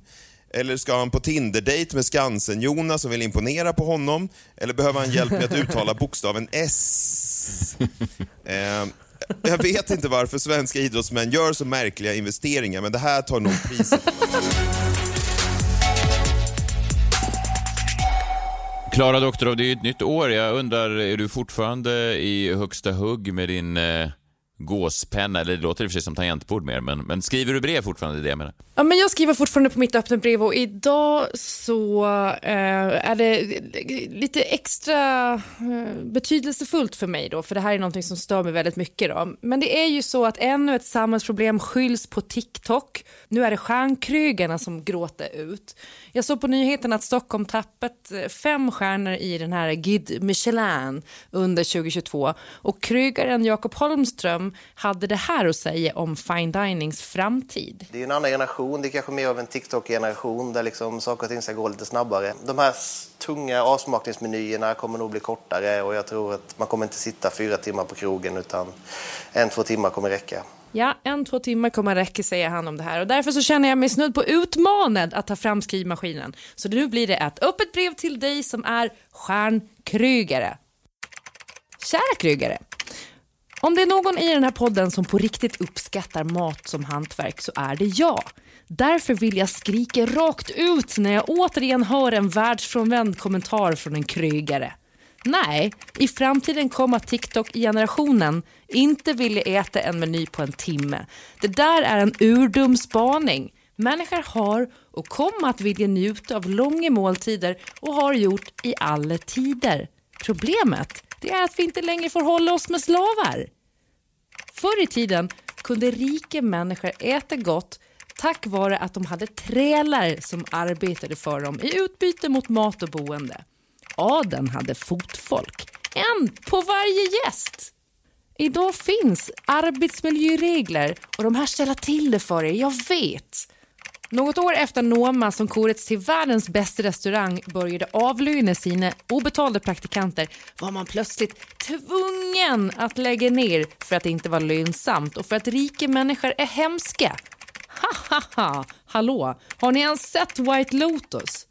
Eller 0.56 0.78
ska 0.78 0.98
han 0.98 1.12
på 1.12 1.20
Tinder-date 1.20 1.96
med 1.96 2.06
Skansen-Jonas 2.06 3.02
som 3.02 3.12
vill 3.12 3.22
imponera 3.22 3.74
på 3.74 3.86
honom? 3.86 4.30
Eller 4.58 4.74
behöver 4.74 5.00
han 5.00 5.12
hjälp 5.12 5.32
med 5.32 5.44
att 5.44 5.54
uttala 5.54 5.94
bokstaven 6.00 6.48
S? 6.52 7.78
Eh, 8.46 8.86
jag 9.42 9.64
vet 9.64 9.90
inte 9.90 10.08
varför 10.08 10.38
svenska 10.38 10.80
idrottsmän 10.80 11.32
gör 11.32 11.54
så 11.54 11.66
märkliga 11.66 12.14
investeringar, 12.14 12.82
men 12.82 12.92
det 12.92 12.98
här 12.98 13.22
tar 13.22 13.40
nog 13.40 13.54
priset. 13.64 14.02
Klara 18.94 19.20
Doktorov, 19.20 19.56
det 19.56 19.64
är 19.64 19.66
ju 19.66 19.74
ett 19.74 19.84
nytt 19.84 20.02
år. 20.02 20.32
Jag 20.32 20.56
undrar, 20.56 20.90
är 20.90 21.18
du 21.18 21.30
fortfarande 21.30 21.92
i 22.20 22.54
högsta 22.54 22.92
hugg 22.92 23.34
med 23.34 23.50
din 23.50 23.78
eh, 23.78 24.10
gåspenna? 24.66 25.42
Eller 25.42 25.56
det 25.56 25.64
låter 25.64 25.84
i 25.84 25.88
och 25.88 25.92
för 25.92 25.94
sig 25.94 26.02
som 26.02 26.16
tangentbord 26.16 26.66
mer, 26.66 26.82
men, 26.82 27.00
men 27.00 27.22
skriver 27.22 27.54
du 27.54 27.62
brev 27.62 27.82
fortfarande? 27.82 28.22
Det 28.22 28.30
jag 28.30 28.38
menar. 28.38 28.54
Ja, 28.76 28.84
men 28.84 28.98
jag 28.98 29.12
skriver 29.12 29.34
fortfarande 29.34 29.70
på 29.70 29.80
mitt 29.80 29.96
öppna 29.96 30.18
brev 30.18 30.44
och 30.44 30.56
idag 30.56 31.28
så 31.34 32.06
eh, 32.42 33.10
är 33.10 33.16
det 33.16 33.42
lite 34.10 34.42
extra 34.42 35.34
eh, 35.34 36.04
betydelsefullt 36.04 36.96
för 36.96 37.08
mig 37.08 37.30
då, 37.30 37.44
för 37.44 37.56
det 37.56 37.62
här 37.62 37.74
är 37.74 37.80
någonting 37.80 38.04
som 38.04 38.18
stör 38.18 38.44
mig 38.44 38.52
väldigt 38.52 38.76
mycket 38.76 39.10
då. 39.10 39.34
Men 39.42 39.60
det 39.60 39.84
är 39.84 39.88
ju 39.88 40.02
så 40.02 40.26
att 40.26 40.38
ännu 40.38 40.76
ett 40.76 40.86
samhällsproblem 40.86 41.60
skylls 41.60 42.08
på 42.08 42.22
TikTok. 42.22 43.06
Nu 43.28 43.46
är 43.46 43.52
det 43.52 43.58
stjärnkrygarna 43.58 44.58
som 44.60 44.84
gråter 44.84 45.36
ut. 45.36 45.76
Jag 46.12 46.26
såg 46.26 46.42
på 46.42 46.48
nyheten 46.48 46.94
att 46.94 47.04
Stockholm 47.04 47.46
tappat 47.46 48.12
eh, 48.12 48.30
fem 48.30 48.72
stjärnor 48.72 49.14
i 49.14 49.38
den 49.38 49.54
här 49.54 49.74
Guide 49.74 50.24
Michelin 50.24 51.02
under 51.32 51.64
2022 51.64 52.34
och 52.42 52.82
krygaren 52.82 53.46
Jakob 53.46 53.74
Holmström 53.74 54.53
hade 54.76 55.08
det 55.08 55.16
här 55.16 55.46
att 55.46 55.56
säga 55.56 55.96
om 55.96 56.16
fine 56.16 56.52
dinings 56.52 57.02
framtid. 57.02 57.86
Det 57.92 58.00
är 58.00 58.04
en 58.04 58.12
annan 58.12 58.32
generation, 58.32 58.82
det 58.82 58.88
är 58.88 58.90
kanske 58.90 59.12
mer 59.12 59.28
av 59.28 59.40
en 59.40 59.48
TikTok-generation 59.48 60.54
där 60.54 60.64
liksom 60.64 61.02
saker 61.02 61.24
och 61.24 61.30
ting 61.30 61.42
ska 61.42 61.54
gå 61.54 61.68
lite 61.68 61.86
snabbare. 61.86 62.34
De 62.46 62.58
här 62.58 62.74
tunga 63.18 63.64
avsmakningsmenyerna 63.64 64.74
kommer 64.74 64.98
nog 64.98 65.12
bli 65.12 65.20
kortare 65.20 65.82
och 65.82 65.96
jag 65.96 66.08
tror 66.08 66.34
att 66.34 66.56
man 66.58 66.68
kommer 66.68 66.86
inte 66.86 66.96
sitta 66.96 67.30
fyra 67.30 67.58
timmar 67.58 67.84
på 67.84 67.96
krogen 67.96 68.38
utan 68.38 68.68
en, 69.32 69.50
två 69.50 69.64
timmar 69.64 69.90
kommer 69.90 70.10
räcka. 70.10 70.44
Ja, 70.72 70.98
en, 71.04 71.26
två 71.26 71.40
timmar 71.40 71.70
kommer 71.70 71.96
räcka 71.96 72.24
säger 72.24 72.50
han 72.50 72.68
om 72.68 72.78
det 72.78 72.84
här 72.84 73.02
och 73.02 73.08
därför 73.08 73.32
så 73.32 73.42
känner 73.42 73.70
jag 73.70 73.78
mig 73.78 73.90
snudd 73.90 74.16
på 74.16 74.24
utmanad 74.24 75.14
att 75.14 75.28
ta 75.28 75.36
fram 75.36 75.62
skrivmaskinen. 75.62 76.36
Så 76.56 76.70
nu 76.70 76.88
blir 76.88 77.08
det 77.08 77.16
ett 77.16 77.44
öppet 77.44 77.72
brev 77.74 77.94
till 77.94 78.20
dig 78.20 78.44
som 78.44 78.66
är 78.66 78.90
stjärnkrygare. 79.12 80.58
Kära 81.86 82.16
krygare. 82.20 82.58
Om 83.64 83.76
det 83.76 83.82
är 83.82 83.86
någon 83.86 84.18
i 84.18 84.34
den 84.34 84.44
här 84.44 84.52
podden 84.52 84.92
som 84.92 85.06
på 85.06 85.18
riktigt 85.18 85.62
uppskattar 85.62 86.24
mat 86.24 86.68
som 86.68 86.84
hantverk 86.84 87.42
så 87.42 87.52
är 87.56 87.76
det 87.76 87.86
jag. 87.86 88.24
Därför 88.68 89.14
vill 89.14 89.38
jag 89.38 89.50
skrika 89.50 90.06
rakt 90.06 90.52
ut 90.56 90.98
när 90.98 91.12
jag 91.12 91.30
återigen 91.30 91.84
hör 91.84 92.12
en 92.12 92.30
världsfrånvänd 92.30 93.18
kommentar 93.20 93.76
från 93.76 93.96
en 93.96 94.04
krygare. 94.04 94.74
Nej, 95.26 95.74
i 96.00 96.08
framtiden 96.08 96.70
kommer 96.70 97.00
TikTok-generationen 97.00 98.44
inte 98.68 99.14
vilja 99.14 99.42
äta 99.42 99.80
en 99.80 100.00
meny 100.00 100.26
på 100.26 100.42
en 100.42 100.52
timme. 100.52 101.06
Det 101.42 101.48
där 101.48 101.82
är 101.82 101.98
en 101.98 102.14
urdum 102.20 102.78
spaning. 102.78 103.52
Människor 103.76 104.24
har 104.26 104.68
och 104.92 105.08
kommer 105.08 105.50
att 105.50 105.62
vilja 105.62 105.88
njuta 105.88 106.36
av 106.36 106.50
långa 106.50 106.90
måltider 106.90 107.58
och 107.80 107.94
har 107.94 108.14
gjort 108.14 108.52
i 108.64 108.74
alla 108.80 109.18
tider. 109.18 109.88
Problemet 110.26 111.04
det 111.24 111.30
är 111.30 111.44
att 111.44 111.60
vi 111.60 111.64
inte 111.64 111.82
längre 111.82 112.10
får 112.10 112.22
hålla 112.22 112.54
oss 112.54 112.70
med 112.70 112.82
slavar. 112.82 113.48
Förr 114.54 114.84
i 114.84 114.88
tiden 114.88 115.30
kunde 115.56 115.92
rika 115.92 116.42
människor 116.42 116.92
äta 117.00 117.36
gott 117.36 117.80
tack 118.18 118.46
vare 118.48 118.78
att 118.78 118.94
de 118.94 119.06
hade 119.06 119.28
trälar 119.28 120.22
som 120.22 120.46
arbetade 120.52 121.16
för 121.16 121.42
dem 121.42 121.60
i 121.64 121.78
utbyte 121.78 122.30
mot 122.30 122.50
mat 122.50 122.84
och 122.84 122.90
boende. 122.90 123.44
Adeln 123.96 124.48
hade 124.48 124.76
fotfolk, 124.76 125.70
en 125.96 126.30
på 126.50 126.62
varje 126.62 127.10
gäst. 127.26 127.74
Idag 128.38 128.76
finns 128.76 129.32
arbetsmiljöregler 129.46 130.96
och 131.18 131.24
de 131.24 131.36
här 131.36 131.46
ställer 131.46 131.74
till 131.74 132.12
det 132.12 132.20
för 132.20 132.44
er, 132.44 132.54
jag 132.54 132.74
vet. 132.90 133.53
Något 134.14 134.38
år 134.38 134.54
efter 134.54 134.82
Noma 134.82 135.32
som 135.32 135.48
korets 135.48 135.86
till 135.86 135.98
världens 135.98 136.50
bästa 136.50 136.84
restaurang 136.84 137.42
började 137.54 137.88
avlöna 137.94 138.56
sina 138.56 138.92
obetalda 139.10 139.60
praktikanter 139.60 140.28
var 140.60 140.72
man 140.72 140.86
plötsligt 140.86 141.58
tvungen 141.58 142.72
att 142.78 142.98
lägga 142.98 143.30
ner 143.30 143.66
för 143.86 143.96
att 143.96 144.04
det 144.04 144.10
inte 144.10 144.30
var 144.30 144.40
lönsamt 144.40 145.18
och 145.18 145.26
för 145.26 145.36
att 145.36 145.48
rika 145.48 145.88
människor 145.88 146.34
är 146.38 146.46
hemska. 146.46 147.16
Ha 147.82 147.90
ha 148.10 148.22
ha, 148.36 148.66
hallå, 148.86 149.40
har 149.58 149.72
ni 149.72 149.80
ens 149.80 150.02
sett 150.02 150.40
White 150.40 150.76
Lotus? 150.76 151.48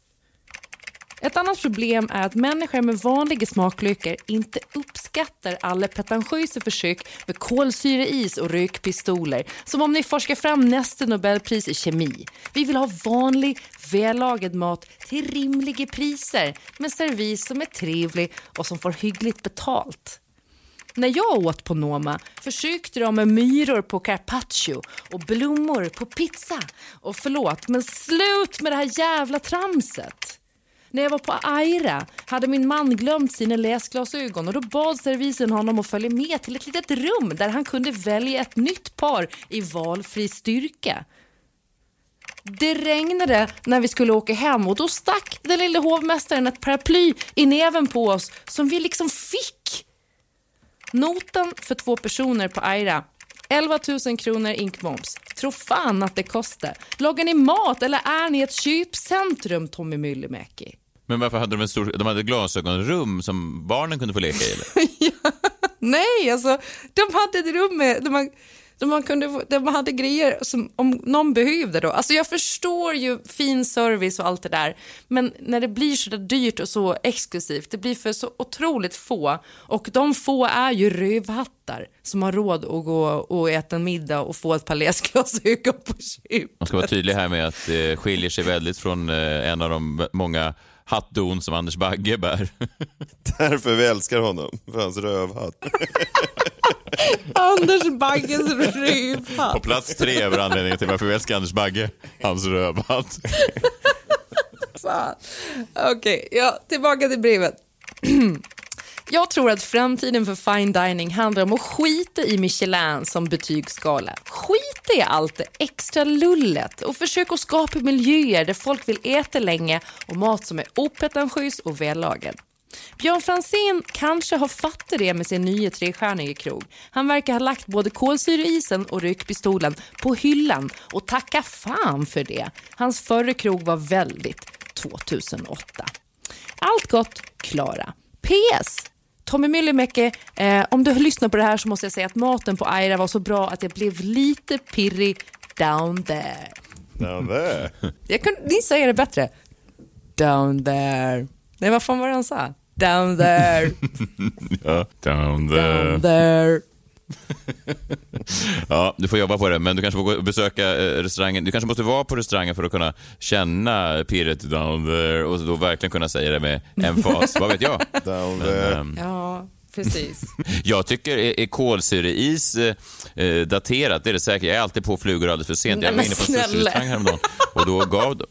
Ett 1.23 1.37
annat 1.37 1.61
problem 1.61 2.07
är 2.11 2.21
att 2.21 2.35
människor 2.35 2.81
med 2.81 2.95
vanliga 2.95 3.45
smaklökar 3.45 4.15
inte 4.25 4.59
uppskattar 4.73 5.57
alla 5.61 5.87
pretentiösa 5.87 6.61
försök 6.61 7.07
med 7.27 7.39
kolsyreis 7.39 8.37
och 8.37 8.49
rökpistoler. 8.49 9.43
Som 9.65 9.81
om 9.81 9.93
ni 9.93 10.03
forskar 10.03 10.35
fram 10.35 10.69
nästa 10.69 11.05
Nobelpris 11.05 11.67
i 11.67 11.73
kemi. 11.73 12.25
Vi 12.53 12.63
vill 12.63 12.75
ha 12.75 12.89
vanlig, 13.05 13.59
vällagad 13.91 14.55
mat 14.55 14.85
till 15.07 15.27
rimliga 15.27 15.85
priser 15.85 16.57
med 16.79 16.91
servis 16.91 17.45
som 17.45 17.61
är 17.61 17.65
trevlig 17.65 18.33
och 18.57 18.67
som 18.67 18.79
får 18.79 18.91
hyggligt 18.91 19.43
betalt. 19.43 20.19
När 20.95 21.17
jag 21.17 21.45
åt 21.45 21.63
på 21.63 21.73
Noma 21.73 22.19
försökte 22.41 22.99
de 22.99 23.15
med 23.15 23.27
myror 23.27 23.81
på 23.81 23.99
carpaccio 23.99 24.81
och 25.11 25.19
blommor 25.19 25.89
på 25.89 26.05
pizza. 26.05 26.59
Och 27.01 27.15
förlåt, 27.15 27.67
men 27.67 27.83
slut 27.83 28.61
med 28.61 28.71
det 28.71 28.75
här 28.75 28.99
jävla 28.99 29.39
tramset. 29.39 30.39
När 30.93 31.03
jag 31.03 31.09
var 31.09 31.19
på 31.19 31.33
Aira 31.43 32.05
hade 32.25 32.47
min 32.47 32.67
man 32.67 32.95
glömt 32.95 33.31
sina 33.31 33.55
läsglasögon 33.55 34.47
och 34.47 34.53
då 34.53 34.61
bad 34.61 34.99
servisen 34.99 35.51
honom 35.51 35.79
att 35.79 35.87
följa 35.87 36.09
med 36.09 36.41
till 36.41 36.55
ett 36.55 36.65
litet 36.65 36.91
rum 36.91 37.31
där 37.35 37.49
han 37.49 37.63
kunde 37.63 37.91
välja 37.91 38.41
ett 38.41 38.55
nytt 38.55 38.95
par 38.95 39.27
i 39.49 39.61
valfri 39.61 40.27
styrka. 40.27 41.05
Det 42.43 42.73
regnade 42.73 43.47
när 43.65 43.81
vi 43.81 43.87
skulle 43.87 44.13
åka 44.13 44.33
hem 44.33 44.67
och 44.67 44.75
då 44.75 44.87
stack 44.87 45.39
den 45.41 45.59
lille 45.59 45.79
hovmästaren 45.79 46.47
ett 46.47 46.61
paraply 46.61 47.13
i 47.35 47.45
näven 47.45 47.87
på 47.87 48.07
oss 48.07 48.31
som 48.45 48.67
vi 48.67 48.79
liksom 48.79 49.09
fick. 49.09 49.85
Notan 50.91 51.53
för 51.61 51.75
två 51.75 51.97
personer 51.97 52.47
på 52.47 52.61
Aira 52.61 53.03
11 53.49 53.79
000 54.05 54.17
kronor 54.17 54.51
inkmoms. 54.51 55.15
Tro 55.35 55.51
fan 55.51 56.03
att 56.03 56.15
det 56.15 56.23
kostar. 56.23 56.77
Lagar 56.97 57.23
ni 57.23 57.33
mat 57.33 57.83
eller 57.83 57.99
är 58.05 58.29
ni 58.29 58.41
ett 58.41 58.53
köpcentrum, 58.53 59.67
Tommy 59.67 59.97
Myllymäki? 59.97 60.75
Men 61.13 61.19
varför 61.19 61.37
hade 61.37 61.55
de 61.55 61.61
en 61.61 61.67
stor, 61.69 61.93
de 61.97 62.07
hade 62.07 62.23
glasögonrum 62.23 63.21
som 63.21 63.67
barnen 63.67 63.99
kunde 63.99 64.13
få 64.13 64.19
leka 64.19 64.45
i 64.45 64.51
eller? 64.51 64.87
Nej, 65.79 66.31
alltså 66.31 66.57
de 66.93 67.01
hade 67.13 67.39
ett 67.49 67.55
rum 67.55 67.77
med, 67.77 68.03
där 68.03 68.11
man, 68.11 68.29
där 68.79 68.87
man, 68.87 69.03
kunde, 69.03 69.29
få- 69.29 69.43
där 69.49 69.59
man 69.59 69.75
hade 69.75 69.91
grejer 69.91 70.37
som 70.41 70.71
om 70.75 70.89
någon 71.03 71.33
behövde 71.33 71.79
då. 71.79 71.89
Alltså 71.91 72.13
jag 72.13 72.27
förstår 72.27 72.93
ju 72.93 73.19
fin 73.29 73.65
service 73.65 74.19
och 74.19 74.27
allt 74.27 74.43
det 74.43 74.49
där, 74.49 74.75
men 75.07 75.33
när 75.39 75.59
det 75.61 75.67
blir 75.67 75.95
så 75.95 76.09
där 76.09 76.17
dyrt 76.17 76.59
och 76.59 76.69
så 76.69 76.97
exklusivt, 77.03 77.71
det 77.71 77.77
blir 77.77 77.95
för 77.95 78.13
så 78.13 78.31
otroligt 78.39 78.95
få 78.95 79.39
och 79.47 79.89
de 79.93 80.13
få 80.13 80.45
är 80.45 80.71
ju 80.71 80.89
rövhattar 80.89 81.87
som 82.03 82.23
har 82.23 82.31
råd 82.31 82.65
att 82.65 82.85
gå 82.85 83.03
och 83.07 83.51
äta 83.51 83.75
en 83.75 83.83
middag 83.83 84.19
och 84.21 84.35
få 84.35 84.53
ett 84.53 84.65
par 84.65 84.75
läsglasögon 84.75 85.73
på 85.85 85.93
köpet. 86.01 86.49
Man 86.59 86.67
ska 86.67 86.77
vara 86.77 86.87
tydlig 86.87 87.13
här 87.13 87.27
med 87.27 87.47
att 87.47 87.65
det 87.67 87.97
skiljer 87.99 88.29
sig 88.29 88.43
väldigt 88.43 88.77
från 88.77 89.09
eh, 89.09 89.49
en 89.51 89.61
av 89.61 89.69
de 89.69 90.07
många 90.13 90.53
hattdon 90.85 91.41
som 91.41 91.53
Anders 91.53 91.75
Bagge 91.75 92.17
bär. 92.17 92.49
Därför 93.37 93.75
vi 93.75 93.85
älskar 93.85 94.19
honom, 94.19 94.49
för 94.71 94.81
hans 94.81 94.97
rövhatt. 94.97 95.55
Anders 97.35 97.99
Bagges 97.99 98.75
rövhatt. 98.75 99.53
På 99.53 99.59
plats 99.59 99.95
tre 99.95 100.21
över 100.21 100.37
anledningen 100.39 100.77
till 100.77 100.87
varför 100.87 101.05
vi 101.05 101.13
älskar 101.13 101.35
Anders 101.35 101.51
Bagge. 101.53 101.89
Hans 102.21 102.45
rövhatt. 102.45 103.19
Fan. 104.81 105.15
Okej, 105.73 106.27
ja, 106.31 106.59
tillbaka 106.69 107.09
till 107.09 107.19
brevet. 107.19 107.55
Jag 109.13 109.29
tror 109.29 109.51
att 109.51 109.63
framtiden 109.63 110.25
för 110.25 110.35
fine 110.35 110.71
dining 110.71 111.11
handlar 111.11 111.43
om 111.43 111.53
att 111.53 111.61
skita 111.61 112.23
i 112.23 112.37
Michelin 112.37 113.05
som 113.05 113.25
betygsskala. 113.25 114.15
Skita 114.25 114.93
i 114.97 115.01
allt 115.01 115.35
det 115.35 115.45
extra 115.59 116.03
lullet 116.03 116.81
och 116.81 116.97
försök 116.97 117.31
att 117.31 117.39
skapa 117.39 117.79
miljöer 117.79 118.45
där 118.45 118.53
folk 118.53 118.89
vill 118.89 118.99
äta 119.03 119.39
länge 119.39 119.81
och 120.07 120.15
mat 120.15 120.45
som 120.45 120.59
är 120.59 120.65
opretentiös 120.75 121.59
och 121.59 121.81
vällagad. 121.81 122.35
Björn 122.97 123.21
Franzén 123.21 123.83
kanske 123.85 124.35
har 124.35 124.47
fattat 124.47 124.99
det 124.99 125.13
med 125.13 125.27
sin 125.27 125.41
nya 125.41 125.69
trestjärniga 125.69 126.33
krog. 126.33 126.63
Han 126.91 127.07
verkar 127.07 127.33
ha 127.33 127.39
lagt 127.39 127.65
både 127.65 127.89
kolsyreisen 127.89 128.85
och 128.85 129.01
rökpistolen 129.01 129.75
på 130.01 130.13
hyllan 130.13 130.69
och 130.93 131.07
tacka 131.07 131.43
fan 131.43 132.05
för 132.05 132.23
det. 132.23 132.49
Hans 132.75 133.01
förra 133.01 133.33
krog 133.33 133.61
var 133.61 133.77
väldigt 133.77 134.73
2008. 134.73 135.85
Allt 136.59 136.91
gott, 136.91 137.21
Klara. 137.37 137.93
PS. 138.21 138.92
Tommy 139.25 139.47
Myllymäki, 139.47 140.11
eh, 140.35 140.65
om 140.71 140.83
du 140.83 140.91
har 140.91 140.99
lyssnat 140.99 141.31
på 141.31 141.37
det 141.37 141.43
här 141.43 141.57
så 141.57 141.67
måste 141.69 141.85
jag 141.85 141.93
säga 141.93 142.05
att 142.05 142.15
maten 142.15 142.57
på 142.57 142.65
Aira 142.65 142.97
var 142.97 143.07
så 143.07 143.19
bra 143.19 143.47
att 143.49 143.63
jag 143.63 143.71
blev 143.71 144.01
lite 144.01 144.57
pirrig 144.57 145.17
down 145.57 146.03
there. 146.03 146.51
Down 146.93 147.27
there. 147.27 147.69
Jag 148.07 148.21
kunde, 148.21 148.41
ni 148.45 148.61
säger 148.61 148.87
det 148.87 148.93
bättre. 148.93 149.29
Down 150.15 150.63
there. 150.63 151.27
Nej, 151.57 151.69
vad 151.69 151.83
fan 151.83 151.99
var 151.99 152.07
det 152.07 152.13
han 152.13 152.23
sa? 152.23 152.53
Down 152.75 153.17
there. 153.17 153.71
Ja, 154.63 154.85
down 155.03 155.49
there. 155.49 155.83
Down 155.91 156.01
there. 156.01 156.61
Ja, 158.69 158.95
du 158.97 159.07
får 159.07 159.19
jobba 159.19 159.37
på 159.37 159.49
det, 159.49 159.59
men 159.59 159.75
du 159.75 159.81
kanske 159.81 159.97
får 159.97 160.03
gå 160.03 160.11
och 160.13 160.23
besöka 160.23 160.69
eh, 160.75 161.03
restaurangen. 161.03 161.43
Du 161.43 161.51
kanske 161.51 161.67
måste 161.67 161.83
vara 161.83 162.03
på 162.03 162.15
restaurangen 162.15 162.55
för 162.55 162.63
att 162.63 162.71
kunna 162.71 162.93
känna 163.19 164.03
pirret 164.07 164.39
down 164.39 164.85
there 164.85 165.23
och 165.23 165.39
då 165.39 165.55
verkligen 165.55 165.91
kunna 165.91 166.09
säga 166.09 166.31
det 166.31 166.39
med 166.39 166.61
emfas. 166.83 167.35
Vad 167.39 167.49
vet 167.49 167.61
jag? 167.61 167.81
Down 168.03 168.37
Men, 168.37 168.47
there. 168.47 168.75
ehm, 168.75 168.95
Ja, 168.99 169.47
precis. 169.75 170.21
jag 170.63 170.85
tycker 170.87 171.17
är, 171.17 171.39
är 171.39 171.45
kolsyreis 171.47 172.55
eh, 172.55 172.75
eh, 173.25 173.41
daterat, 173.47 174.03
det 174.03 174.09
är 174.09 174.13
det 174.13 174.19
säkert. 174.19 174.47
Jag 174.47 174.55
är 174.55 174.61
alltid 174.61 174.83
på 174.83 174.97
flugor 174.97 175.27
alldeles 175.29 175.47
för 175.47 175.53
sent. 175.53 175.81
Nej, 175.81 175.85
Jag 175.85 175.91
var 175.91 175.97
men 175.97 176.05
inne 176.05 176.15
på 176.15 176.21
en 176.21 176.27
sushi-restaurang 176.49 176.87
häromdagen 176.87 177.19
och 177.53 177.65
då 177.65 177.85
gav 177.85 178.17
de 178.17 178.25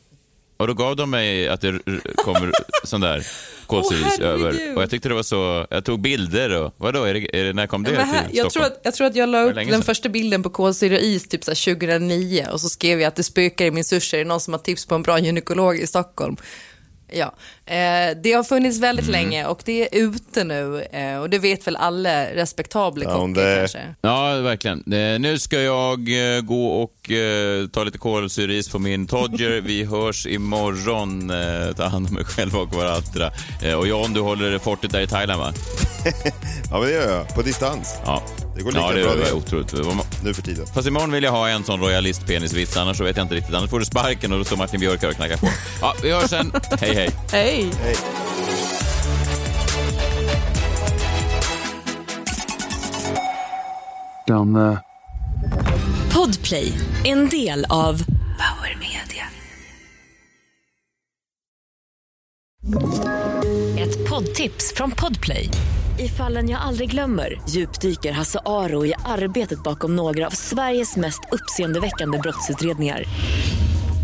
och 0.62 0.68
då 0.68 0.74
gav 0.74 0.96
de 0.96 1.10
mig 1.10 1.48
att 1.48 1.60
det 1.60 1.78
kommer 2.16 2.52
sån 2.84 3.00
där 3.00 3.26
Åh, 3.68 3.82
herregud. 3.90 4.20
över. 4.20 4.76
Och 4.76 4.82
jag 4.82 4.90
tyckte 4.90 5.08
det 5.08 5.14
var 5.14 5.22
så... 5.22 5.66
Jag 5.70 5.84
tog 5.84 6.00
bilder 6.00 6.62
och... 6.62 6.74
Vadå, 6.76 7.04
är 7.04 7.14
det, 7.14 7.40
är 7.40 7.44
det, 7.44 7.52
när 7.52 7.66
kom 7.66 7.82
det 7.82 7.90
här, 7.90 8.28
till 8.28 8.36
jag, 8.36 8.50
tror 8.50 8.50
Stockholm? 8.50 8.72
att, 8.72 8.80
jag 8.84 8.94
tror 8.94 9.06
att 9.06 9.16
jag 9.16 9.28
la 9.28 9.42
upp 9.42 9.54
den 9.54 9.68
sedan? 9.68 9.82
första 9.82 10.08
bilden 10.08 10.42
på 10.42 10.50
kolsyra 10.50 10.96
och 10.96 11.02
is 11.02 11.28
typ 11.28 11.44
så 11.44 11.50
här 11.50 11.74
2009 11.74 12.46
och 12.52 12.60
så 12.60 12.68
skrev 12.68 13.00
jag 13.00 13.08
att 13.08 13.16
det 13.16 13.22
spökar 13.22 13.64
i 13.64 13.70
min 13.70 13.84
sushi. 13.84 14.16
Är 14.16 14.18
det 14.18 14.28
någon 14.28 14.40
som 14.40 14.54
har 14.54 14.58
tips 14.58 14.86
på 14.86 14.94
en 14.94 15.02
bra 15.02 15.18
gynekolog 15.18 15.78
i 15.78 15.86
Stockholm? 15.86 16.36
Ja, 17.12 17.34
eh, 17.66 18.16
det 18.22 18.32
har 18.32 18.44
funnits 18.44 18.78
väldigt 18.78 19.08
Mm. 19.08 19.12
länge 19.22 19.46
och 19.46 19.62
det 19.64 19.82
är 19.82 19.88
ute 20.04 20.44
nu 20.44 20.82
eh, 20.92 21.18
och 21.20 21.30
det 21.30 21.38
vet 21.38 21.66
väl 21.66 21.76
alla 21.76 22.24
respektabla 22.34 23.04
kockar 23.04 23.58
kanske. 23.58 23.94
Ja, 24.02 24.34
verkligen. 24.34 24.92
Eh, 24.92 25.20
nu 25.20 25.38
ska 25.38 25.60
jag 25.60 25.98
eh, 26.36 26.40
gå 26.40 26.66
och 26.66 27.10
eh, 27.10 27.66
ta 27.66 27.84
lite 27.84 27.98
kolsyreis 27.98 28.68
på 28.68 28.78
min 28.78 29.06
Todger. 29.06 29.60
Vi 29.60 29.84
hörs 29.84 30.26
imorgon. 30.26 31.30
Eh, 31.30 31.74
ta 31.76 31.84
hand 31.84 32.06
om 32.10 32.18
er 32.18 32.24
själva 32.24 32.58
och 32.58 32.74
varandra. 32.74 33.30
Eh, 33.62 33.74
och 33.74 33.88
John, 33.88 34.12
du 34.14 34.20
håller 34.20 34.58
fortet 34.58 34.90
där 34.92 35.00
i 35.00 35.06
Thailand, 35.06 35.40
va? 35.40 35.52
Ja, 36.70 36.78
men 36.78 36.88
det 36.88 36.94
gör 36.94 37.16
jag. 37.16 37.28
På 37.34 37.42
distans. 37.42 37.94
Ja. 38.04 38.22
Det 38.56 38.62
går 38.62 38.72
lika 38.72 38.84
ja, 38.84 38.92
det 38.92 39.02
bra 39.02 39.14
det. 39.14 39.32
otroligt. 39.32 39.72
Nu 40.24 40.34
för 40.34 40.42
tiden. 40.42 40.66
Fast 40.74 40.88
imorgon 40.88 41.12
vill 41.12 41.24
jag 41.24 41.30
ha 41.30 41.48
en 41.48 41.64
sån 41.64 41.80
royalist-penisvits, 41.80 42.76
annars 42.76 42.96
så 42.96 43.04
vet 43.04 43.16
jag 43.16 43.24
inte 43.24 43.34
riktigt. 43.34 43.54
Annars 43.54 43.70
får 43.70 43.78
du 43.78 43.84
sparken 43.84 44.32
och 44.32 44.38
då 44.38 44.44
står 44.44 44.56
Martin 44.56 44.80
Björk 44.80 45.02
här 45.02 45.08
och 45.08 45.14
knackar 45.16 45.36
på. 45.36 45.48
Ja, 45.80 45.94
vi 46.02 46.10
hörs 46.12 46.30
sen. 46.30 46.52
hej, 46.80 46.94
hej. 46.94 47.10
Hej! 47.32 47.51
Hej. 47.52 47.70
Down 54.26 54.54
there. 54.54 54.78
Podplay, 56.14 56.72
en 57.04 57.28
del 57.28 57.64
av 57.68 58.04
Power 58.38 58.78
Media. 58.78 59.24
Ett 63.78 64.08
poddtips 64.10 64.74
från 64.76 64.90
Podplay. 64.90 65.48
I 65.98 66.08
fallen 66.08 66.48
jag 66.48 66.60
aldrig 66.60 66.90
glömmer 66.90 67.40
djupdyker 67.48 68.12
Hasse 68.12 68.38
Aro 68.44 68.86
i 68.86 68.94
arbetet 69.04 69.62
bakom 69.62 69.96
några 69.96 70.26
av 70.26 70.30
Sveriges 70.30 70.96
mest 70.96 71.20
uppseendeväckande 71.32 72.18
brottsutredningar. 72.18 73.04